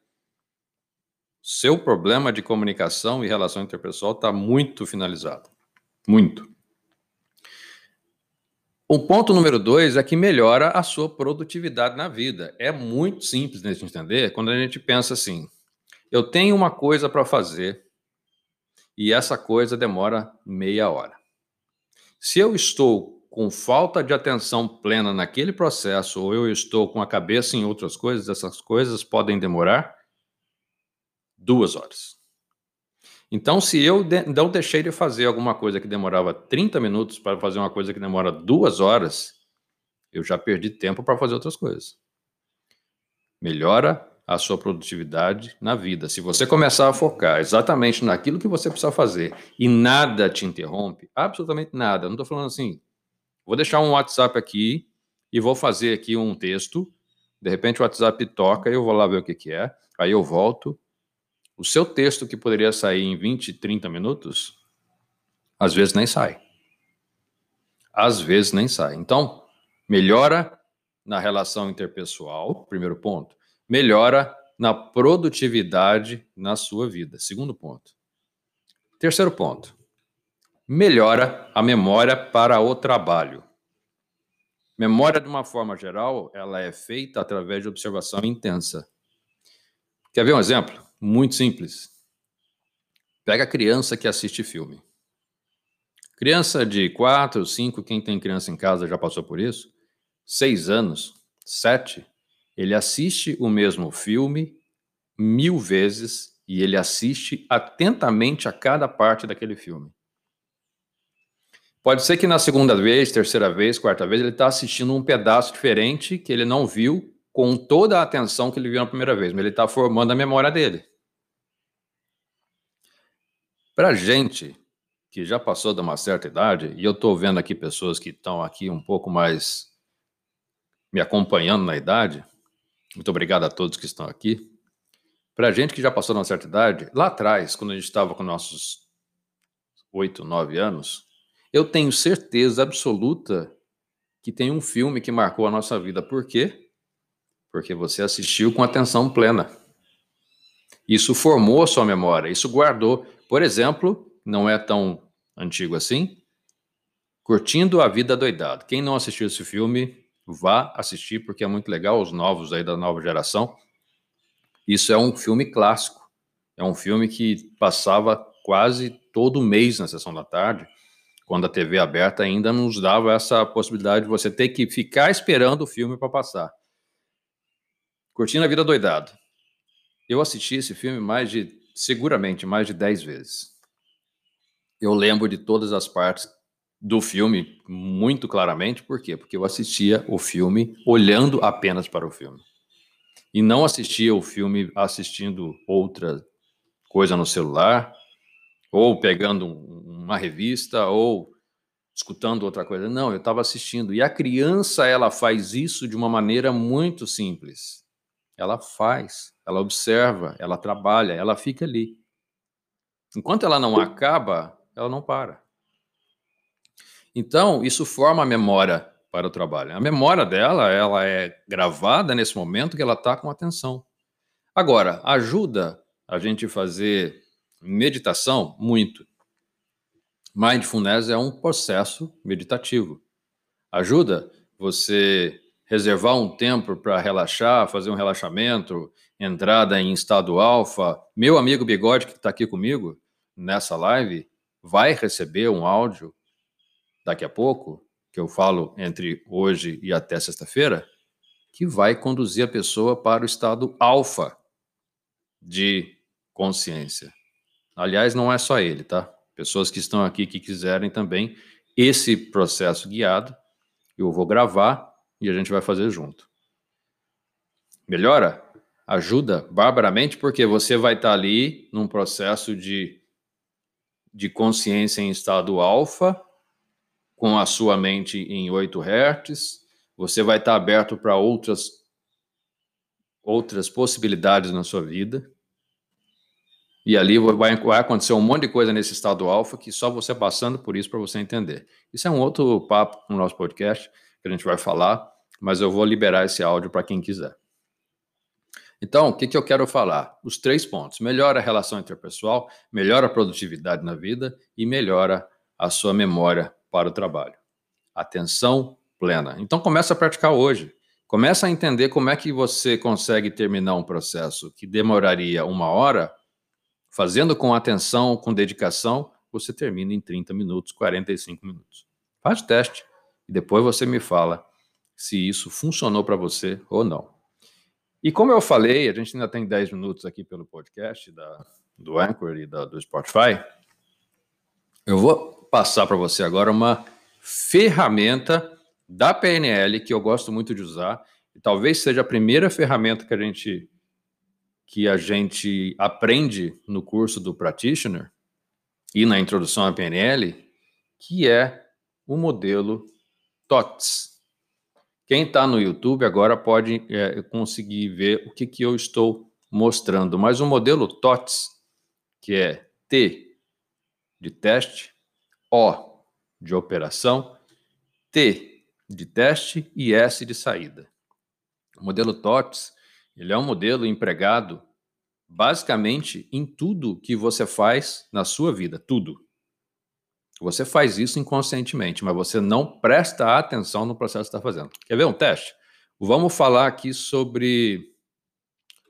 Seu 1.51 1.79
problema 1.79 2.31
de 2.31 2.43
comunicação 2.43 3.25
e 3.25 3.27
relação 3.27 3.63
interpessoal 3.63 4.11
está 4.11 4.31
muito 4.31 4.85
finalizado. 4.85 5.49
Muito. 6.07 6.47
O 8.87 8.99
ponto 9.07 9.33
número 9.33 9.57
dois 9.57 9.97
é 9.97 10.03
que 10.03 10.15
melhora 10.15 10.69
a 10.69 10.83
sua 10.83 11.09
produtividade 11.09 11.97
na 11.97 12.07
vida. 12.07 12.55
É 12.59 12.71
muito 12.71 13.25
simples 13.25 13.63
de 13.63 13.83
entender 13.83 14.31
quando 14.31 14.51
a 14.51 14.59
gente 14.59 14.79
pensa 14.79 15.15
assim: 15.15 15.49
eu 16.11 16.21
tenho 16.21 16.55
uma 16.55 16.69
coisa 16.69 17.09
para 17.09 17.25
fazer 17.25 17.83
e 18.95 19.11
essa 19.11 19.35
coisa 19.35 19.75
demora 19.75 20.31
meia 20.45 20.87
hora. 20.91 21.15
Se 22.19 22.37
eu 22.37 22.53
estou 22.53 23.25
com 23.27 23.49
falta 23.49 24.03
de 24.03 24.13
atenção 24.13 24.67
plena 24.67 25.11
naquele 25.15 25.51
processo 25.51 26.21
ou 26.21 26.31
eu 26.31 26.51
estou 26.51 26.93
com 26.93 27.01
a 27.01 27.07
cabeça 27.07 27.57
em 27.57 27.65
outras 27.65 27.97
coisas, 27.97 28.29
essas 28.29 28.61
coisas 28.61 29.03
podem 29.03 29.39
demorar 29.39 29.97
duas 31.39 31.75
horas. 31.75 32.19
Então, 33.31 33.61
se 33.61 33.81
eu 33.81 34.03
de 34.03 34.23
não 34.23 34.49
deixei 34.49 34.81
de 34.81 34.91
fazer 34.91 35.25
alguma 35.25 35.53
coisa 35.53 35.79
que 35.79 35.87
demorava 35.87 36.33
30 36.33 36.79
minutos 36.79 37.19
para 37.19 37.39
fazer 37.39 37.59
uma 37.59 37.69
coisa 37.69 37.93
que 37.93 37.99
demora 37.99 38.31
duas 38.31 38.79
horas, 38.79 39.33
eu 40.11 40.23
já 40.23 40.37
perdi 40.37 40.69
tempo 40.69 41.03
para 41.03 41.17
fazer 41.17 41.35
outras 41.35 41.55
coisas. 41.55 41.97
Melhora 43.41 44.05
a 44.25 44.37
sua 44.37 44.57
produtividade 44.57 45.55
na 45.59 45.75
vida. 45.75 46.07
Se 46.09 46.21
você 46.21 46.45
começar 46.45 46.87
a 46.87 46.93
focar 46.93 47.39
exatamente 47.39 48.05
naquilo 48.05 48.37
que 48.37 48.47
você 48.47 48.69
precisa 48.69 48.91
fazer 48.91 49.35
e 49.57 49.67
nada 49.67 50.29
te 50.29 50.45
interrompe, 50.45 51.09
absolutamente 51.15 51.71
nada. 51.73 52.05
não 52.05 52.13
estou 52.13 52.25
falando 52.25 52.45
assim, 52.45 52.79
vou 53.45 53.55
deixar 53.55 53.79
um 53.79 53.91
WhatsApp 53.91 54.37
aqui 54.37 54.87
e 55.33 55.39
vou 55.39 55.55
fazer 55.55 55.93
aqui 55.93 56.15
um 56.15 56.35
texto. 56.35 56.91
De 57.41 57.49
repente 57.49 57.79
o 57.79 57.83
WhatsApp 57.83 58.23
toca, 58.27 58.69
eu 58.69 58.83
vou 58.83 58.93
lá 58.93 59.07
ver 59.07 59.17
o 59.17 59.23
que, 59.23 59.33
que 59.33 59.51
é, 59.51 59.73
aí 59.99 60.11
eu 60.11 60.23
volto. 60.23 60.79
O 61.59 61.63
seu 61.63 61.85
texto 61.85 62.25
que 62.25 62.35
poderia 62.35 62.71
sair 62.71 63.03
em 63.03 63.15
20, 63.15 63.53
30 63.53 63.87
minutos, 63.89 64.57
às 65.59 65.75
vezes 65.75 65.93
nem 65.93 66.07
sai. 66.07 66.41
Às 67.93 68.19
vezes 68.19 68.53
nem 68.53 68.67
sai. 68.67 68.95
Então, 68.95 69.45
melhora 69.87 70.57
na 71.05 71.19
relação 71.19 71.69
interpessoal, 71.69 72.65
primeiro 72.65 72.95
ponto 72.95 73.37
melhora 73.69 74.35
na 74.57 74.73
produtividade 74.73 76.27
na 76.35 76.55
sua 76.55 76.89
vida. 76.89 77.19
Segundo 77.19 77.53
ponto. 77.53 77.91
Terceiro 78.97 79.31
ponto. 79.31 79.77
Melhora 80.67 81.49
a 81.53 81.61
memória 81.61 82.17
para 82.17 82.59
o 82.59 82.75
trabalho. 82.75 83.43
Memória, 84.77 85.21
de 85.21 85.27
uma 85.27 85.43
forma 85.43 85.77
geral, 85.77 86.31
ela 86.33 86.59
é 86.59 86.71
feita 86.71 87.21
através 87.21 87.61
de 87.61 87.69
observação 87.69 88.21
intensa. 88.23 88.87
Quer 90.13 90.25
ver 90.25 90.33
um 90.33 90.39
exemplo? 90.39 90.88
Muito 90.99 91.35
simples. 91.35 91.89
Pega 93.23 93.43
a 93.43 93.47
criança 93.47 93.95
que 93.95 94.07
assiste 94.07 94.43
filme. 94.43 94.81
Criança 96.17 96.65
de 96.65 96.89
4, 96.89 97.45
5, 97.45 97.81
quem 97.83 98.01
tem 98.01 98.19
criança 98.19 98.51
em 98.51 98.57
casa 98.57 98.87
já 98.87 98.97
passou 98.97 99.23
por 99.23 99.39
isso? 99.39 99.71
6 100.25 100.69
anos, 100.69 101.13
7, 101.45 102.05
ele 102.57 102.75
assiste 102.75 103.37
o 103.39 103.47
mesmo 103.47 103.89
filme 103.89 104.57
mil 105.17 105.57
vezes 105.57 106.33
e 106.45 106.61
ele 106.61 106.75
assiste 106.75 107.45
atentamente 107.49 108.49
a 108.49 108.51
cada 108.51 108.87
parte 108.87 109.25
daquele 109.25 109.55
filme. 109.55 109.89
Pode 111.81 112.03
ser 112.03 112.17
que 112.17 112.27
na 112.27 112.37
segunda 112.37 112.75
vez, 112.75 113.11
terceira 113.11 113.49
vez, 113.49 113.79
quarta 113.79 114.05
vez, 114.05 114.19
ele 114.19 114.31
está 114.31 114.47
assistindo 114.47 114.93
um 114.93 115.01
pedaço 115.01 115.53
diferente 115.53 116.17
que 116.17 116.33
ele 116.33 116.43
não 116.43 116.67
viu 116.67 117.15
com 117.31 117.55
toda 117.55 117.99
a 117.99 118.01
atenção 118.01 118.51
que 118.51 118.59
ele 118.59 118.69
viu 118.69 118.81
na 118.81 118.85
primeira 118.85 119.15
vez, 119.15 119.31
mas 119.31 119.39
ele 119.39 119.49
está 119.49 119.67
formando 119.67 120.11
a 120.11 120.15
memória 120.15 120.51
dele. 120.51 120.88
Para 123.79 123.93
gente 123.93 124.57
que 125.09 125.23
já 125.23 125.39
passou 125.39 125.73
de 125.73 125.79
uma 125.79 125.95
certa 125.95 126.27
idade, 126.27 126.73
e 126.75 126.83
eu 126.83 126.91
estou 126.91 127.15
vendo 127.15 127.37
aqui 127.37 127.55
pessoas 127.55 127.97
que 127.97 128.09
estão 128.09 128.43
aqui 128.43 128.69
um 128.69 128.83
pouco 128.83 129.09
mais 129.09 129.69
me 130.91 130.99
acompanhando 130.99 131.63
na 131.63 131.77
idade, 131.77 132.21
muito 132.93 133.07
obrigado 133.07 133.45
a 133.45 133.49
todos 133.49 133.77
que 133.77 133.85
estão 133.85 134.05
aqui. 134.05 134.51
Para 135.33 135.53
gente 135.53 135.73
que 135.73 135.81
já 135.81 135.89
passou 135.89 136.13
de 136.13 136.19
uma 136.19 136.25
certa 136.25 136.45
idade, 136.45 136.91
lá 136.93 137.07
atrás, 137.07 137.55
quando 137.55 137.71
a 137.71 137.75
gente 137.75 137.85
estava 137.85 138.13
com 138.13 138.21
nossos 138.21 138.79
oito, 139.93 140.25
nove 140.25 140.57
anos, 140.57 141.05
eu 141.53 141.63
tenho 141.63 141.89
certeza 141.89 142.63
absoluta 142.63 143.49
que 144.21 144.33
tem 144.33 144.51
um 144.51 144.59
filme 144.59 144.99
que 144.99 145.09
marcou 145.09 145.47
a 145.47 145.51
nossa 145.51 145.79
vida. 145.79 146.03
Por 146.03 146.27
quê? 146.27 146.69
Porque 147.49 147.73
você 147.73 148.01
assistiu 148.01 148.53
com 148.53 148.61
atenção 148.61 149.09
plena. 149.09 149.49
Isso 150.85 151.15
formou 151.15 151.63
a 151.63 151.67
sua 151.67 151.85
memória, 151.85 152.27
isso 152.27 152.49
guardou. 152.49 153.07
Por 153.29 153.43
exemplo, 153.43 154.11
não 154.25 154.49
é 154.49 154.57
tão 154.57 155.07
antigo 155.37 155.75
assim, 155.75 156.17
Curtindo 157.29 157.79
a 157.79 157.87
Vida 157.87 158.17
Doidado. 158.17 158.65
Quem 158.65 158.81
não 158.81 158.95
assistiu 158.95 159.27
esse 159.27 159.45
filme, 159.45 160.03
vá 160.25 160.73
assistir, 160.75 161.19
porque 161.19 161.43
é 161.43 161.47
muito 161.47 161.69
legal, 161.69 162.01
os 162.01 162.11
novos 162.11 162.51
aí 162.51 162.63
da 162.63 162.75
nova 162.75 162.99
geração. 163.03 163.55
Isso 164.67 164.91
é 164.91 164.97
um 164.97 165.15
filme 165.15 165.45
clássico. 165.51 166.01
É 166.57 166.63
um 166.63 166.73
filme 166.73 167.07
que 167.07 167.55
passava 167.59 168.17
quase 168.43 168.89
todo 169.13 169.43
mês 169.43 169.77
na 169.77 169.87
sessão 169.87 170.11
da 170.11 170.23
tarde, 170.23 170.67
quando 171.27 171.45
a 171.45 171.49
TV 171.49 171.77
aberta 171.77 172.23
ainda 172.23 172.51
nos 172.51 172.81
dava 172.81 173.13
essa 173.13 173.45
possibilidade 173.45 174.05
de 174.05 174.09
você 174.09 174.31
ter 174.31 174.49
que 174.49 174.65
ficar 174.65 175.11
esperando 175.11 175.61
o 175.61 175.67
filme 175.67 175.99
para 175.99 176.09
passar. 176.09 176.51
Curtindo 178.11 178.43
a 178.43 178.47
Vida 178.47 178.63
Doidado. 178.63 179.11
Eu 180.09 180.19
assisti 180.19 180.55
esse 180.55 180.73
filme 180.73 180.99
mais 180.99 181.29
de, 181.29 181.58
seguramente, 181.79 182.45
mais 182.45 182.67
de 182.67 182.73
10 182.73 183.03
vezes. 183.03 183.51
Eu 184.81 184.93
lembro 184.93 185.29
de 185.29 185.37
todas 185.37 185.71
as 185.71 185.87
partes 185.87 186.27
do 186.81 186.99
filme 186.99 187.57
muito 187.69 188.27
claramente, 188.27 188.83
por 188.83 189.01
quê? 189.01 189.15
Porque 189.15 189.37
eu 189.37 189.45
assistia 189.45 190.03
o 190.09 190.17
filme 190.17 190.75
olhando 190.85 191.39
apenas 191.41 191.87
para 191.87 192.05
o 192.05 192.11
filme. 192.11 192.37
E 193.33 193.41
não 193.41 193.63
assistia 193.63 194.13
o 194.13 194.21
filme 194.21 194.69
assistindo 194.75 195.55
outra 195.65 196.21
coisa 196.89 197.15
no 197.15 197.25
celular, 197.25 197.93
ou 198.73 198.99
pegando 198.99 199.45
uma 199.47 200.17
revista, 200.17 200.85
ou 200.85 201.31
escutando 201.95 202.43
outra 202.43 202.65
coisa. 202.65 202.89
Não, 202.89 203.11
eu 203.11 203.19
estava 203.19 203.39
assistindo. 203.39 203.93
E 203.93 204.01
a 204.01 204.09
criança, 204.09 204.85
ela 204.85 205.09
faz 205.09 205.53
isso 205.53 205.87
de 205.87 205.95
uma 205.95 206.09
maneira 206.09 206.51
muito 206.51 207.07
simples. 207.07 207.85
Ela 208.39 208.57
faz, 208.57 209.33
ela 209.45 209.59
observa, 209.59 210.33
ela 210.39 210.57
trabalha, 210.57 211.11
ela 211.11 211.35
fica 211.35 211.65
ali. 211.65 211.99
Enquanto 213.13 213.45
ela 213.45 213.59
não 213.59 213.77
acaba, 213.77 214.57
ela 214.73 214.87
não 214.87 215.01
para. 215.01 215.43
Então, 217.13 217.65
isso 217.65 217.85
forma 217.85 218.23
a 218.23 218.25
memória 218.25 218.89
para 219.11 219.27
o 219.27 219.29
trabalho. 219.29 219.75
A 219.75 219.81
memória 219.81 220.25
dela, 220.25 220.69
ela 220.69 221.05
é 221.05 221.37
gravada 221.49 222.15
nesse 222.15 222.37
momento 222.37 222.77
que 222.77 222.81
ela 222.81 222.93
está 222.93 223.17
com 223.17 223.29
atenção. 223.29 223.83
Agora, 224.55 225.01
ajuda 225.03 225.83
a 226.07 226.17
gente 226.17 226.47
fazer 226.47 227.21
meditação 227.61 228.55
muito. 228.57 229.05
Mindfulness 230.33 231.09
é 231.09 231.17
um 231.17 231.29
processo 231.29 232.17
meditativo. 232.23 233.01
Ajuda 233.69 234.31
você 234.57 235.37
reservar 235.69 236.17
um 236.17 236.35
tempo 236.35 236.75
para 236.75 236.99
relaxar, 236.99 237.67
fazer 237.67 237.91
um 237.91 237.95
relaxamento, 237.95 238.91
entrada 239.19 239.79
em 239.79 239.93
estado 239.93 240.39
alfa. 240.39 240.99
Meu 241.15 241.37
amigo 241.37 241.63
Bigode, 241.63 242.07
que 242.07 242.13
está 242.13 242.29
aqui 242.29 242.47
comigo 242.47 242.99
nessa 243.37 243.75
live, 243.75 244.27
vai 244.63 244.93
receber 244.93 245.47
um 245.47 245.67
áudio 245.67 246.13
daqui 247.05 247.23
a 247.23 247.29
pouco, 247.29 247.85
que 248.11 248.19
eu 248.19 248.27
falo 248.27 248.73
entre 248.79 249.23
hoje 249.27 249.79
e 249.83 249.93
até 249.93 250.19
sexta-feira, 250.19 250.83
que 251.53 251.67
vai 251.67 251.95
conduzir 251.95 252.43
a 252.43 252.47
pessoa 252.47 252.99
para 252.99 253.21
o 253.21 253.25
estado 253.25 253.75
alfa 253.79 254.35
de 255.39 255.97
consciência. 256.33 257.13
Aliás, 257.75 258.15
não 258.15 258.33
é 258.33 258.39
só 258.39 258.59
ele, 258.59 258.83
tá? 258.83 259.03
Pessoas 259.35 259.69
que 259.69 259.79
estão 259.79 260.03
aqui 260.03 260.25
que 260.25 260.39
quiserem 260.39 260.89
também 260.89 261.37
esse 261.77 262.17
processo 262.17 262.89
guiado, 262.89 263.35
eu 263.97 264.11
vou 264.11 264.25
gravar 264.25 264.88
e 265.19 265.29
a 265.29 265.33
gente 265.33 265.51
vai 265.51 265.61
fazer 265.61 265.89
junto. 265.89 266.29
Melhora? 267.87 268.43
Ajuda 268.85 269.47
barbaramente, 269.51 270.17
porque 270.17 270.45
você 270.45 270.77
vai 270.77 270.95
estar 270.95 271.13
ali 271.13 271.69
num 271.71 271.87
processo 271.87 272.55
de, 272.55 273.01
de 274.13 274.29
consciência 274.29 275.01
em 275.01 275.09
estado 275.09 275.59
alfa, 275.59 276.19
com 277.15 277.37
a 277.37 277.45
sua 277.45 277.75
mente 277.75 278.19
em 278.19 278.49
8 278.49 278.81
Hz, 278.81 279.59
você 279.97 280.23
vai 280.23 280.37
estar 280.37 280.55
aberto 280.55 280.95
para 280.95 281.17
outras 281.17 281.79
outras 283.21 283.69
possibilidades 283.69 284.51
na 284.51 284.63
sua 284.63 284.81
vida. 284.81 285.29
E 286.85 286.97
ali 286.97 287.19
vai, 287.19 287.55
vai, 287.57 287.79
acontecer 287.79 288.13
um 288.13 288.21
monte 288.21 288.43
de 288.43 288.47
coisa 288.47 288.73
nesse 288.73 288.93
estado 288.93 289.29
alfa 289.29 289.57
que 289.57 289.71
só 289.71 289.89
você 289.89 290.15
passando 290.15 290.57
por 290.57 290.75
isso 290.75 290.89
para 290.89 290.97
você 290.97 291.19
entender. 291.19 291.67
Isso 291.93 292.07
é 292.07 292.11
um 292.11 292.19
outro 292.19 292.61
papo 292.61 292.97
no 293.09 293.17
nosso 293.17 293.35
podcast 293.35 293.91
que 294.21 294.27
a 294.27 294.31
gente 294.31 294.45
vai 294.45 294.57
falar, 294.57 295.08
mas 295.39 295.61
eu 295.61 295.71
vou 295.71 295.85
liberar 295.85 296.25
esse 296.25 296.43
áudio 296.43 296.69
para 296.69 296.83
quem 296.83 297.01
quiser. 297.01 297.35
Então, 298.81 299.09
o 299.09 299.13
que, 299.13 299.27
que 299.27 299.35
eu 299.35 299.43
quero 299.43 299.67
falar? 299.67 300.17
Os 300.23 300.37
três 300.37 300.65
pontos. 300.65 300.99
Melhora 300.99 301.39
a 301.39 301.43
relação 301.43 301.79
interpessoal, 301.79 302.49
melhora 302.71 303.07
a 303.07 303.09
produtividade 303.09 303.83
na 303.83 303.93
vida 303.93 304.37
e 304.57 304.65
melhora 304.65 305.27
a 305.57 305.69
sua 305.69 305.93
memória 305.93 306.53
para 306.71 306.87
o 306.87 306.91
trabalho. 306.91 307.35
Atenção 307.93 308.77
plena. 308.97 309.35
Então, 309.39 309.59
começa 309.59 309.93
a 309.93 309.97
praticar 309.97 310.31
hoje. 310.31 310.73
Começa 311.07 311.47
a 311.47 311.49
entender 311.49 311.89
como 311.89 312.09
é 312.09 312.15
que 312.15 312.31
você 312.31 312.77
consegue 312.77 313.31
terminar 313.31 313.75
um 313.75 313.83
processo 313.83 314.51
que 314.51 314.67
demoraria 314.67 315.43
uma 315.43 315.67
hora, 315.69 316.13
fazendo 316.89 317.35
com 317.35 317.53
atenção, 317.53 318.15
com 318.15 318.33
dedicação, 318.33 319.11
você 319.31 319.51
termina 319.51 319.93
em 319.93 319.99
30 319.99 320.33
minutos, 320.33 320.71
45 320.71 321.45
minutos. 321.45 321.85
Faz 322.21 322.41
teste 322.41 322.83
e 323.27 323.31
depois 323.31 323.63
você 323.63 323.85
me 323.85 323.99
fala 323.99 324.45
se 324.99 325.29
isso 325.29 325.49
funcionou 325.49 326.03
para 326.03 326.17
você 326.17 326.59
ou 326.69 326.83
não. 326.83 327.09
E 328.03 328.11
como 328.11 328.33
eu 328.33 328.41
falei, 328.41 328.89
a 328.89 328.93
gente 328.93 329.15
ainda 329.15 329.29
tem 329.29 329.47
10 329.47 329.71
minutos 329.71 330.03
aqui 330.03 330.25
pelo 330.25 330.45
podcast 330.45 331.09
da, 331.13 331.45
do 331.77 331.97
Anchor 331.97 332.35
e 332.35 332.45
da, 332.45 332.65
do 332.65 332.79
Spotify. 332.81 333.41
Eu 334.85 334.97
vou 334.97 335.45
passar 335.45 335.87
para 335.87 335.95
você 335.95 336.21
agora 336.21 336.51
uma 336.51 336.83
ferramenta 337.21 338.59
da 338.89 339.13
PNL 339.13 339.79
que 339.79 339.93
eu 339.93 340.01
gosto 340.01 340.33
muito 340.33 340.53
de 340.53 340.61
usar 340.61 341.01
e 341.33 341.39
talvez 341.39 341.81
seja 341.81 342.01
a 342.01 342.03
primeira 342.03 342.49
ferramenta 342.49 343.05
que 343.05 343.13
a 343.13 343.17
gente 343.17 343.69
que 344.65 344.87
a 344.87 344.97
gente 344.97 345.75
aprende 345.79 346.59
no 346.67 346.83
curso 346.83 347.21
do 347.21 347.33
practitioner 347.33 348.11
e 348.93 349.05
na 349.05 349.17
introdução 349.17 349.65
à 349.65 349.73
PNL, 349.73 350.47
que 350.99 351.27
é 351.27 351.65
o 352.05 352.15
modelo 352.15 352.85
TOTS. 353.47 354.18
Quem 355.09 355.23
está 355.23 355.47
no 355.47 355.59
YouTube 355.59 356.05
agora 356.05 356.37
pode 356.37 356.85
é, 356.87 357.23
conseguir 357.23 357.89
ver 357.89 358.27
o 358.27 358.31
que, 358.31 358.45
que 358.45 358.61
eu 358.61 358.75
estou 358.75 359.33
mostrando, 359.49 360.19
mas 360.19 360.39
o 360.39 360.45
modelo 360.45 360.87
TOTS, 360.87 361.49
que 362.21 362.35
é 362.35 362.69
T 362.87 363.35
de 364.21 364.29
teste, 364.29 364.93
O 365.49 366.03
de 366.39 366.53
operação, 366.53 367.35
T 368.11 368.63
de 368.87 369.07
teste 369.07 369.71
e 369.75 369.95
S 369.95 370.23
de 370.23 370.35
saída. 370.35 370.87
O 371.75 371.83
modelo 371.83 372.13
TOTS 372.13 372.71
ele 373.17 373.33
é 373.33 373.37
um 373.37 373.43
modelo 373.43 373.87
empregado 373.87 374.61
basicamente 375.27 376.29
em 376.31 376.45
tudo 376.45 376.99
que 377.01 377.15
você 377.15 377.47
faz 377.47 378.07
na 378.13 378.23
sua 378.23 378.53
vida, 378.53 378.77
tudo. 378.77 379.19
Você 380.39 380.63
faz 380.63 380.97
isso 380.97 381.19
inconscientemente, 381.19 382.03
mas 382.03 382.15
você 382.15 382.39
não 382.39 382.79
presta 382.79 383.37
atenção 383.37 383.85
no 383.85 383.95
processo 383.95 384.29
que 384.29 384.37
está 384.37 384.41
fazendo. 384.41 384.69
Quer 384.85 384.95
ver 384.95 385.05
um 385.05 385.13
teste? 385.13 385.53
Vamos 385.99 386.33
falar 386.33 386.67
aqui 386.67 386.93
sobre 386.93 387.93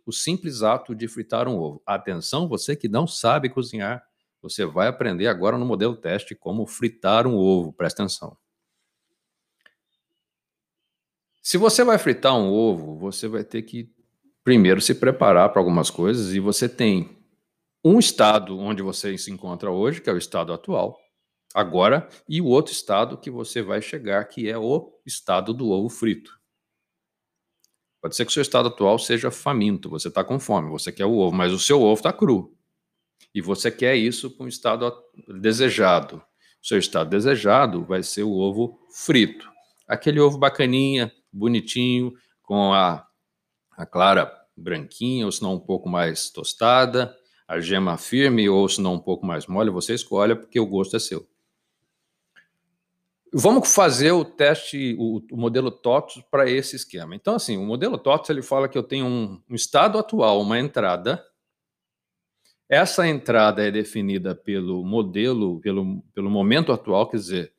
o 0.05 0.11
simples 0.11 0.61
ato 0.61 0.93
de 0.93 1.07
fritar 1.07 1.47
um 1.47 1.57
ovo. 1.57 1.81
Atenção, 1.85 2.47
você 2.47 2.75
que 2.75 2.87
não 2.87 3.07
sabe 3.07 3.49
cozinhar, 3.49 4.03
você 4.41 4.65
vai 4.65 4.87
aprender 4.87 5.27
agora 5.27 5.57
no 5.57 5.65
modelo 5.65 5.95
teste 5.95 6.35
como 6.35 6.67
fritar 6.67 7.25
um 7.25 7.35
ovo. 7.35 7.73
Presta 7.73 8.03
atenção. 8.03 8.37
Se 11.41 11.57
você 11.57 11.83
vai 11.83 11.97
fritar 11.97 12.37
um 12.37 12.51
ovo, 12.51 12.95
você 12.95 13.27
vai 13.27 13.43
ter 13.43 13.63
que 13.63 13.91
primeiro 14.43 14.79
se 14.79 14.93
preparar 14.93 15.49
para 15.49 15.59
algumas 15.59 15.89
coisas 15.89 16.33
e 16.33 16.39
você 16.39 16.69
tem 16.69 17.17
um 17.83 17.97
estado 17.97 18.57
onde 18.59 18.81
você 18.81 19.17
se 19.17 19.31
encontra 19.31 19.71
hoje, 19.71 20.01
que 20.01 20.09
é 20.09 20.13
o 20.13 20.17
estado 20.17 20.53
atual, 20.53 20.97
agora, 21.53 22.07
e 22.27 22.41
o 22.41 22.45
outro 22.45 22.73
estado 22.73 23.17
que 23.17 23.29
você 23.29 23.61
vai 23.61 23.81
chegar, 23.81 24.23
que 24.25 24.49
é 24.49 24.57
o 24.57 24.93
estado 25.05 25.53
do 25.53 25.69
ovo 25.69 25.89
frito. 25.89 26.39
Pode 28.01 28.15
ser 28.15 28.25
que 28.25 28.31
o 28.31 28.33
seu 28.33 28.41
estado 28.41 28.69
atual 28.69 28.97
seja 28.97 29.29
faminto, 29.29 29.89
você 29.89 30.07
está 30.07 30.23
com 30.23 30.39
fome, 30.39 30.69
você 30.69 30.91
quer 30.91 31.05
o 31.05 31.17
ovo, 31.17 31.35
mas 31.35 31.51
o 31.51 31.59
seu 31.59 31.81
ovo 31.81 31.99
está 31.99 32.13
cru. 32.13 32.55
E 33.33 33.41
você 33.41 33.69
quer 33.69 33.95
isso 33.95 34.31
para 34.31 34.45
um 34.45 34.49
estado 34.49 34.91
desejado. 35.41 36.23
O 36.61 36.67
seu 36.67 36.77
estado 36.77 37.09
desejado 37.09 37.83
vai 37.83 38.01
ser 38.01 38.23
o 38.23 38.31
ovo 38.31 38.79
frito. 38.91 39.49
Aquele 39.87 40.19
ovo 40.19 40.37
bacaninha, 40.37 41.11
bonitinho, 41.31 42.13
com 42.41 42.73
a, 42.73 43.05
a 43.71 43.85
clara 43.85 44.31
branquinha, 44.55 45.25
ou 45.25 45.31
se 45.31 45.41
não 45.41 45.55
um 45.55 45.59
pouco 45.59 45.89
mais 45.89 46.29
tostada, 46.29 47.15
a 47.47 47.59
gema 47.59 47.97
firme, 47.97 48.47
ou 48.49 48.67
se 48.69 48.81
não 48.81 48.95
um 48.95 48.99
pouco 48.99 49.25
mais 49.25 49.45
mole, 49.45 49.69
você 49.69 49.93
escolhe, 49.93 50.35
porque 50.35 50.59
o 50.59 50.65
gosto 50.65 50.95
é 50.95 50.99
seu. 50.99 51.27
Vamos 53.31 53.73
fazer 53.73 54.11
o 54.11 54.25
teste, 54.25 54.95
o, 54.97 55.21
o 55.31 55.37
modelo 55.37 55.69
TOTS 55.69 56.23
para 56.31 56.49
esse 56.49 56.75
esquema. 56.75 57.15
Então, 57.15 57.35
assim, 57.35 57.57
o 57.57 57.65
modelo 57.65 57.97
TOTS 57.97 58.29
ele 58.29 58.41
fala 58.41 58.67
que 58.67 58.77
eu 58.77 58.83
tenho 58.83 59.05
um, 59.05 59.41
um 59.49 59.55
estado 59.55 59.99
atual, 59.99 60.41
uma 60.41 60.59
entrada. 60.59 61.23
Essa 62.67 63.07
entrada 63.07 63.67
é 63.67 63.71
definida 63.71 64.33
pelo 64.33 64.83
modelo, 64.83 65.59
pelo, 65.59 66.01
pelo 66.13 66.29
momento 66.29 66.71
atual, 66.71 67.07
quer 67.07 67.17
dizer, 67.17 67.53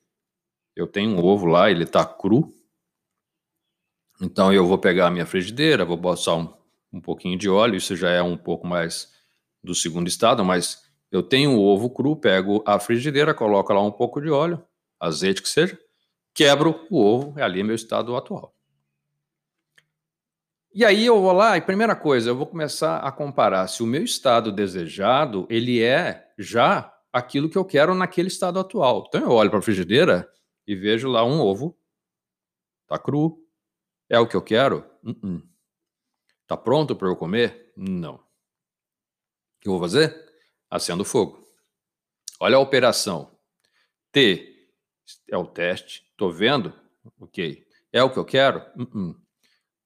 eu 0.74 0.86
tenho 0.86 1.10
um 1.10 1.24
ovo 1.24 1.46
lá, 1.46 1.70
ele 1.70 1.84
está 1.84 2.04
cru, 2.04 2.52
então 4.20 4.52
eu 4.52 4.66
vou 4.66 4.78
pegar 4.78 5.06
a 5.06 5.10
minha 5.10 5.26
frigideira, 5.26 5.84
vou 5.84 5.96
botar 5.96 6.34
um, 6.34 6.52
um 6.92 7.00
pouquinho 7.00 7.38
de 7.38 7.48
óleo, 7.48 7.76
isso 7.76 7.96
já 7.96 8.10
é 8.10 8.22
um 8.22 8.36
pouco 8.36 8.66
mais 8.66 9.12
do 9.62 9.74
segundo 9.74 10.08
estado, 10.08 10.44
mas 10.44 10.84
eu 11.10 11.22
tenho 11.22 11.52
o 11.52 11.60
ovo 11.60 11.90
cru, 11.90 12.14
pego 12.14 12.62
a 12.66 12.78
frigideira, 12.78 13.34
coloco 13.34 13.72
lá 13.72 13.82
um 13.82 13.90
pouco 13.90 14.20
de 14.20 14.30
óleo, 14.30 14.62
azeite 15.00 15.42
que 15.42 15.48
seja, 15.48 15.78
quebro 16.34 16.86
o 16.90 17.00
ovo, 17.02 17.38
é 17.38 17.42
ali 17.42 17.62
meu 17.62 17.74
estado 17.74 18.14
atual. 18.14 18.54
E 20.72 20.84
aí 20.84 21.04
eu 21.04 21.20
vou 21.20 21.32
lá 21.32 21.56
e 21.56 21.60
primeira 21.60 21.96
coisa, 21.96 22.30
eu 22.30 22.36
vou 22.36 22.46
começar 22.46 22.98
a 22.98 23.10
comparar 23.10 23.66
se 23.66 23.82
o 23.82 23.86
meu 23.86 24.04
estado 24.04 24.52
desejado, 24.52 25.46
ele 25.50 25.82
é 25.82 26.32
já 26.38 26.94
aquilo 27.12 27.50
que 27.50 27.58
eu 27.58 27.64
quero 27.64 27.92
naquele 27.94 28.28
estado 28.28 28.60
atual. 28.60 29.04
Então 29.08 29.20
eu 29.20 29.30
olho 29.30 29.50
para 29.50 29.58
a 29.58 29.62
frigideira 29.62 30.30
e 30.64 30.76
vejo 30.76 31.08
lá 31.08 31.24
um 31.24 31.40
ovo, 31.40 31.76
tá 32.86 32.98
cru, 32.98 33.44
é 34.08 34.18
o 34.18 34.28
que 34.28 34.36
eu 34.36 34.42
quero? 34.42 34.84
Uh 35.02 35.10
-uh. 35.10 35.42
Tá 36.46 36.56
pronto 36.56 36.94
para 36.94 37.08
eu 37.08 37.16
comer? 37.16 37.72
Não. 37.76 38.14
O 38.14 38.20
que 39.60 39.68
eu 39.68 39.72
vou 39.72 39.80
fazer? 39.80 40.16
Acendo 40.68 41.04
fogo. 41.04 41.44
Olha 42.40 42.56
a 42.56 42.60
operação. 42.60 43.36
T 44.10 44.49
é 45.30 45.36
o 45.36 45.46
teste. 45.46 46.04
Tô 46.16 46.30
vendo? 46.30 46.72
Ok. 47.18 47.64
É 47.92 48.02
o 48.02 48.10
que 48.10 48.18
eu 48.18 48.24
quero? 48.24 48.62
Uh 48.76 49.14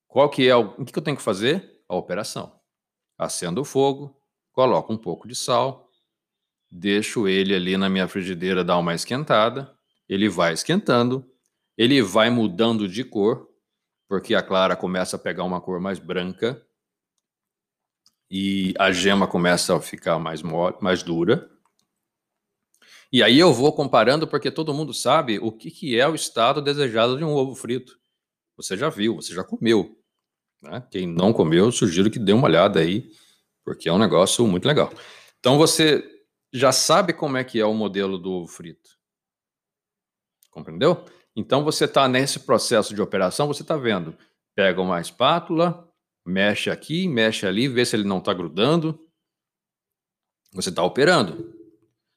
Qual 0.08 0.28
que 0.30 0.48
é 0.48 0.54
o... 0.54 0.74
o 0.78 0.84
que 0.84 0.96
eu 0.96 1.02
tenho 1.02 1.16
que 1.16 1.22
fazer? 1.22 1.82
A 1.88 1.96
operação. 1.96 2.60
Acendo 3.18 3.60
o 3.60 3.64
fogo, 3.64 4.16
coloco 4.52 4.92
um 4.92 4.96
pouco 4.96 5.26
de 5.26 5.34
sal, 5.34 5.90
deixo 6.70 7.28
ele 7.28 7.54
ali 7.54 7.76
na 7.76 7.88
minha 7.88 8.08
frigideira 8.08 8.64
dar 8.64 8.78
uma 8.78 8.94
esquentada, 8.94 9.72
ele 10.08 10.28
vai 10.28 10.52
esquentando, 10.52 11.28
ele 11.76 12.02
vai 12.02 12.30
mudando 12.30 12.88
de 12.88 13.04
cor, 13.04 13.48
porque 14.08 14.34
a 14.34 14.42
clara 14.42 14.76
começa 14.76 15.16
a 15.16 15.18
pegar 15.18 15.44
uma 15.44 15.60
cor 15.60 15.80
mais 15.80 15.98
branca 15.98 16.64
e 18.30 18.74
a 18.78 18.90
gema 18.92 19.26
começa 19.26 19.76
a 19.76 19.80
ficar 19.80 20.18
mais, 20.18 20.42
mais 20.80 21.02
dura. 21.02 21.50
E 23.14 23.22
aí 23.22 23.38
eu 23.38 23.52
vou 23.52 23.72
comparando 23.72 24.26
porque 24.26 24.50
todo 24.50 24.74
mundo 24.74 24.92
sabe 24.92 25.38
o 25.38 25.52
que, 25.52 25.70
que 25.70 25.96
é 25.96 26.08
o 26.08 26.16
estado 26.16 26.60
desejado 26.60 27.16
de 27.16 27.22
um 27.22 27.32
ovo 27.32 27.54
frito. 27.54 27.96
Você 28.56 28.76
já 28.76 28.88
viu, 28.88 29.14
você 29.14 29.32
já 29.32 29.44
comeu. 29.44 29.96
Né? 30.60 30.84
Quem 30.90 31.06
não 31.06 31.32
comeu, 31.32 31.70
sugiro 31.70 32.10
que 32.10 32.18
dê 32.18 32.32
uma 32.32 32.48
olhada 32.48 32.80
aí, 32.80 33.08
porque 33.64 33.88
é 33.88 33.92
um 33.92 34.00
negócio 34.00 34.44
muito 34.48 34.66
legal. 34.66 34.92
Então 35.38 35.56
você 35.56 36.02
já 36.52 36.72
sabe 36.72 37.12
como 37.12 37.36
é 37.36 37.44
que 37.44 37.60
é 37.60 37.64
o 37.64 37.72
modelo 37.72 38.18
do 38.18 38.32
ovo 38.32 38.48
frito. 38.48 38.90
Compreendeu? 40.50 41.04
Então 41.36 41.62
você 41.62 41.84
está 41.84 42.08
nesse 42.08 42.40
processo 42.40 42.96
de 42.96 43.00
operação, 43.00 43.46
você 43.46 43.62
está 43.62 43.76
vendo, 43.76 44.18
pega 44.56 44.82
uma 44.82 45.00
espátula, 45.00 45.88
mexe 46.26 46.68
aqui, 46.68 47.06
mexe 47.06 47.46
ali, 47.46 47.68
vê 47.68 47.86
se 47.86 47.94
ele 47.94 48.08
não 48.08 48.18
está 48.18 48.34
grudando. 48.34 48.98
Você 50.52 50.70
está 50.70 50.82
operando. 50.82 51.63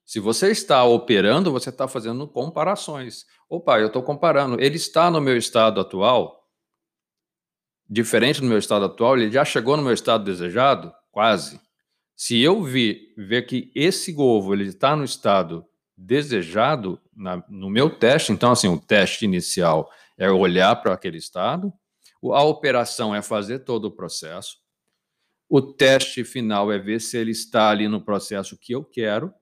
Se 0.08 0.22
você 0.22 0.52
está 0.52 0.86
operando, 0.86 1.52
você 1.52 1.70
está 1.70 1.86
fazendo 1.86 2.26
comparações. 2.30 3.26
Opa, 3.50 3.78
eu 3.78 3.88
estou 3.88 4.02
comparando. 4.02 4.56
Ele 4.58 4.78
está 4.78 5.12
no 5.12 5.20
meu 5.20 5.36
estado 5.36 5.82
atual, 5.82 6.48
diferente 7.90 8.40
do 8.40 8.48
meu 8.48 8.58
estado 8.58 8.86
atual, 8.86 9.18
ele 9.18 9.30
já 9.30 9.44
chegou 9.44 9.76
no 9.76 9.84
meu 9.84 9.92
estado 9.92 10.24
desejado? 10.24 10.94
Quase. 11.12 11.60
Se 12.16 12.42
eu 12.42 12.64
ver, 12.64 13.14
ver 13.18 13.42
que 13.42 13.70
esse 13.76 14.16
ovo 14.18 14.54
ele 14.54 14.70
está 14.70 14.96
no 14.96 15.04
estado 15.04 15.66
desejado 15.98 17.02
na, 17.14 17.44
no 17.50 17.70
meu 17.70 17.90
teste, 17.90 18.32
então 18.32 18.52
assim, 18.52 18.70
o 18.70 18.80
teste 18.80 19.26
inicial 19.26 19.92
é 20.18 20.32
olhar 20.32 20.74
para 20.78 20.94
aquele 20.94 21.18
estado, 21.18 21.74
a 22.24 22.44
operação 22.44 23.14
é 23.14 23.22
fazer 23.22 23.60
todo 23.60 23.86
o 23.86 23.92
processo, 23.92 24.56
o 25.50 25.62
teste 25.62 26.24
final 26.24 26.72
é 26.72 26.80
ver 26.80 27.02
se 27.02 27.18
ele 27.18 27.32
está 27.32 27.70
ali 27.70 27.90
no 27.90 28.02
processo 28.02 28.58
que 28.58 28.74
eu 28.74 28.86
quero. 28.86 29.34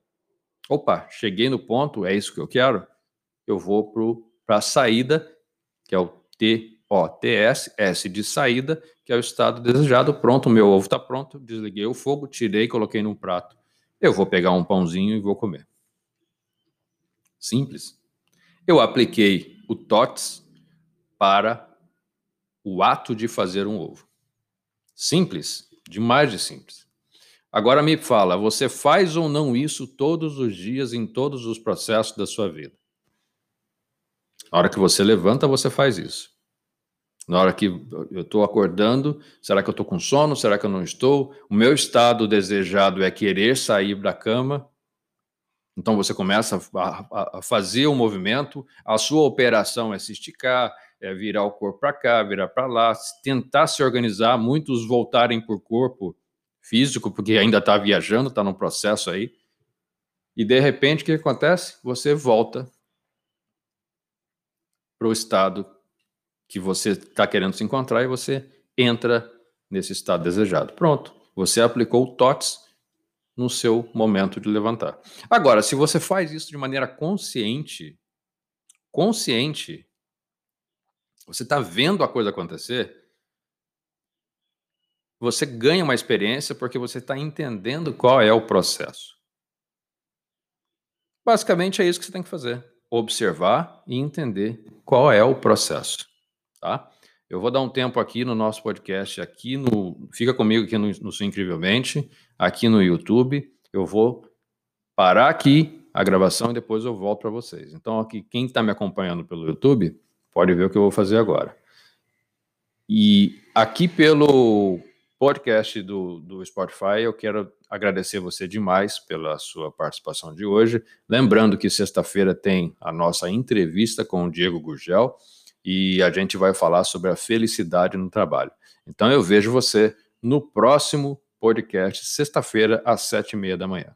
Opa, 0.68 1.08
cheguei 1.10 1.48
no 1.48 1.58
ponto, 1.58 2.04
é 2.04 2.14
isso 2.14 2.34
que 2.34 2.40
eu 2.40 2.48
quero. 2.48 2.86
Eu 3.46 3.58
vou 3.58 3.92
para 4.44 4.56
a 4.56 4.60
saída, 4.60 5.32
que 5.84 5.94
é 5.94 5.98
o 5.98 6.08
TOTS, 6.88 7.72
S 7.78 8.08
de 8.08 8.24
saída, 8.24 8.82
que 9.04 9.12
é 9.12 9.16
o 9.16 9.20
estado 9.20 9.60
desejado. 9.60 10.14
Pronto, 10.14 10.50
meu 10.50 10.66
ovo 10.68 10.86
está 10.86 10.98
pronto. 10.98 11.38
Desliguei 11.38 11.86
o 11.86 11.94
fogo, 11.94 12.26
tirei, 12.26 12.66
coloquei 12.66 13.02
num 13.02 13.14
prato. 13.14 13.56
Eu 14.00 14.12
vou 14.12 14.26
pegar 14.26 14.52
um 14.52 14.64
pãozinho 14.64 15.16
e 15.16 15.20
vou 15.20 15.36
comer. 15.36 15.66
Simples. 17.38 18.00
Eu 18.66 18.80
apliquei 18.80 19.58
o 19.68 19.74
TOTS 19.76 20.44
para 21.16 21.72
o 22.64 22.82
ato 22.82 23.14
de 23.14 23.28
fazer 23.28 23.66
um 23.66 23.78
ovo. 23.78 24.08
Simples. 24.94 25.68
Demais 25.88 26.32
de 26.32 26.38
simples. 26.38 26.85
Agora 27.56 27.82
me 27.82 27.96
fala, 27.96 28.36
você 28.36 28.68
faz 28.68 29.16
ou 29.16 29.30
não 29.30 29.56
isso 29.56 29.86
todos 29.86 30.38
os 30.38 30.54
dias 30.54 30.92
em 30.92 31.06
todos 31.06 31.46
os 31.46 31.58
processos 31.58 32.14
da 32.14 32.26
sua 32.26 32.52
vida? 32.52 32.74
Na 34.52 34.58
hora 34.58 34.68
que 34.68 34.78
você 34.78 35.02
levanta, 35.02 35.46
você 35.46 35.70
faz 35.70 35.96
isso. 35.96 36.28
Na 37.26 37.40
hora 37.40 37.54
que 37.54 37.64
eu 38.10 38.20
estou 38.20 38.44
acordando, 38.44 39.22
será 39.40 39.62
que 39.62 39.70
eu 39.70 39.72
estou 39.72 39.86
com 39.86 39.98
sono? 39.98 40.36
Será 40.36 40.58
que 40.58 40.66
eu 40.66 40.70
não 40.70 40.82
estou? 40.82 41.32
O 41.48 41.54
meu 41.54 41.72
estado 41.72 42.28
desejado 42.28 43.02
é 43.02 43.10
querer 43.10 43.56
sair 43.56 43.94
da 43.94 44.12
cama. 44.12 44.68
Então 45.78 45.96
você 45.96 46.12
começa 46.12 46.60
a, 46.74 47.38
a 47.38 47.40
fazer 47.40 47.86
o 47.86 47.92
um 47.92 47.96
movimento, 47.96 48.66
a 48.84 48.98
sua 48.98 49.22
operação 49.22 49.94
é 49.94 49.98
se 49.98 50.12
esticar, 50.12 50.74
é 51.00 51.14
virar 51.14 51.44
o 51.44 51.52
corpo 51.52 51.80
para 51.80 51.94
cá, 51.94 52.22
virar 52.22 52.48
para 52.48 52.66
lá, 52.66 52.92
tentar 53.22 53.66
se 53.66 53.82
organizar, 53.82 54.36
muitos 54.36 54.86
voltarem 54.86 55.40
por 55.40 55.58
corpo 55.62 56.14
físico, 56.68 57.10
porque 57.10 57.38
ainda 57.38 57.58
está 57.58 57.78
viajando, 57.78 58.28
está 58.28 58.42
num 58.42 58.52
processo 58.52 59.10
aí. 59.10 59.32
E 60.36 60.44
de 60.44 60.58
repente, 60.58 61.02
o 61.02 61.06
que 61.06 61.12
acontece? 61.12 61.78
Você 61.82 62.14
volta 62.14 62.70
para 64.98 65.08
o 65.08 65.12
estado 65.12 65.66
que 66.48 66.58
você 66.58 66.90
está 66.90 67.26
querendo 67.26 67.54
se 67.54 67.64
encontrar 67.64 68.02
e 68.02 68.06
você 68.06 68.44
entra 68.76 69.30
nesse 69.70 69.92
estado 69.92 70.24
desejado. 70.24 70.72
Pronto, 70.74 71.14
você 71.34 71.60
aplicou 71.60 72.04
o 72.04 72.16
TOTS 72.16 72.66
no 73.36 73.48
seu 73.48 73.88
momento 73.94 74.40
de 74.40 74.48
levantar. 74.48 74.98
Agora, 75.28 75.62
se 75.62 75.74
você 75.74 76.00
faz 76.00 76.32
isso 76.32 76.48
de 76.48 76.56
maneira 76.56 76.88
consciente, 76.88 77.98
consciente, 78.90 79.86
você 81.26 81.42
está 81.42 81.60
vendo 81.60 82.02
a 82.02 82.08
coisa 82.08 82.30
acontecer, 82.30 83.05
você 85.18 85.46
ganha 85.46 85.84
uma 85.84 85.94
experiência 85.94 86.54
porque 86.54 86.78
você 86.78 86.98
está 86.98 87.16
entendendo 87.16 87.92
qual 87.92 88.20
é 88.20 88.32
o 88.32 88.46
processo. 88.46 89.16
Basicamente 91.24 91.82
é 91.82 91.88
isso 91.88 91.98
que 91.98 92.06
você 92.06 92.12
tem 92.12 92.22
que 92.22 92.28
fazer: 92.28 92.64
observar 92.90 93.82
e 93.86 93.96
entender 93.96 94.64
qual 94.84 95.10
é 95.10 95.22
o 95.22 95.34
processo. 95.34 96.06
Tá? 96.60 96.90
Eu 97.28 97.40
vou 97.40 97.50
dar 97.50 97.60
um 97.60 97.68
tempo 97.68 97.98
aqui 97.98 98.24
no 98.24 98.34
nosso 98.34 98.62
podcast, 98.62 99.20
aqui 99.20 99.56
no. 99.56 100.08
Fica 100.12 100.32
comigo 100.32 100.64
aqui 100.64 100.78
no, 100.78 100.88
no 100.88 101.10
Incrivelmente, 101.20 102.10
aqui 102.38 102.68
no 102.68 102.82
YouTube. 102.82 103.52
Eu 103.72 103.84
vou 103.84 104.24
parar 104.94 105.28
aqui 105.28 105.88
a 105.92 106.04
gravação 106.04 106.50
e 106.50 106.54
depois 106.54 106.84
eu 106.84 106.94
volto 106.94 107.22
para 107.22 107.30
vocês. 107.30 107.72
Então, 107.72 107.98
aqui, 107.98 108.22
quem 108.22 108.46
está 108.46 108.62
me 108.62 108.70
acompanhando 108.70 109.24
pelo 109.24 109.46
YouTube, 109.46 109.98
Pode 110.36 110.52
ver 110.52 110.64
o 110.66 110.70
que 110.70 110.76
eu 110.76 110.82
vou 110.82 110.90
fazer 110.90 111.16
agora. 111.16 111.56
E 112.86 113.40
aqui 113.54 113.88
pelo 113.88 114.80
podcast 115.18 115.80
do, 115.82 116.20
do 116.20 116.44
Spotify, 116.44 117.00
eu 117.02 117.12
quero 117.12 117.50
agradecer 117.68 118.20
você 118.20 118.46
demais 118.46 118.98
pela 118.98 119.38
sua 119.38 119.72
participação 119.72 120.34
de 120.34 120.44
hoje. 120.44 120.82
Lembrando 121.08 121.56
que 121.56 121.70
sexta-feira 121.70 122.34
tem 122.34 122.76
a 122.80 122.92
nossa 122.92 123.30
entrevista 123.30 124.04
com 124.04 124.24
o 124.24 124.30
Diego 124.30 124.60
Gurgel 124.60 125.16
e 125.64 126.02
a 126.02 126.10
gente 126.10 126.36
vai 126.36 126.52
falar 126.52 126.84
sobre 126.84 127.10
a 127.10 127.16
felicidade 127.16 127.96
no 127.96 128.10
trabalho. 128.10 128.50
Então 128.86 129.10
eu 129.10 129.22
vejo 129.22 129.50
você 129.50 129.96
no 130.22 130.40
próximo 130.40 131.20
podcast, 131.40 132.04
sexta-feira, 132.06 132.82
às 132.84 133.02
sete 133.02 133.32
e 133.32 133.36
meia 133.36 133.56
da 133.56 133.66
manhã. 133.66 133.94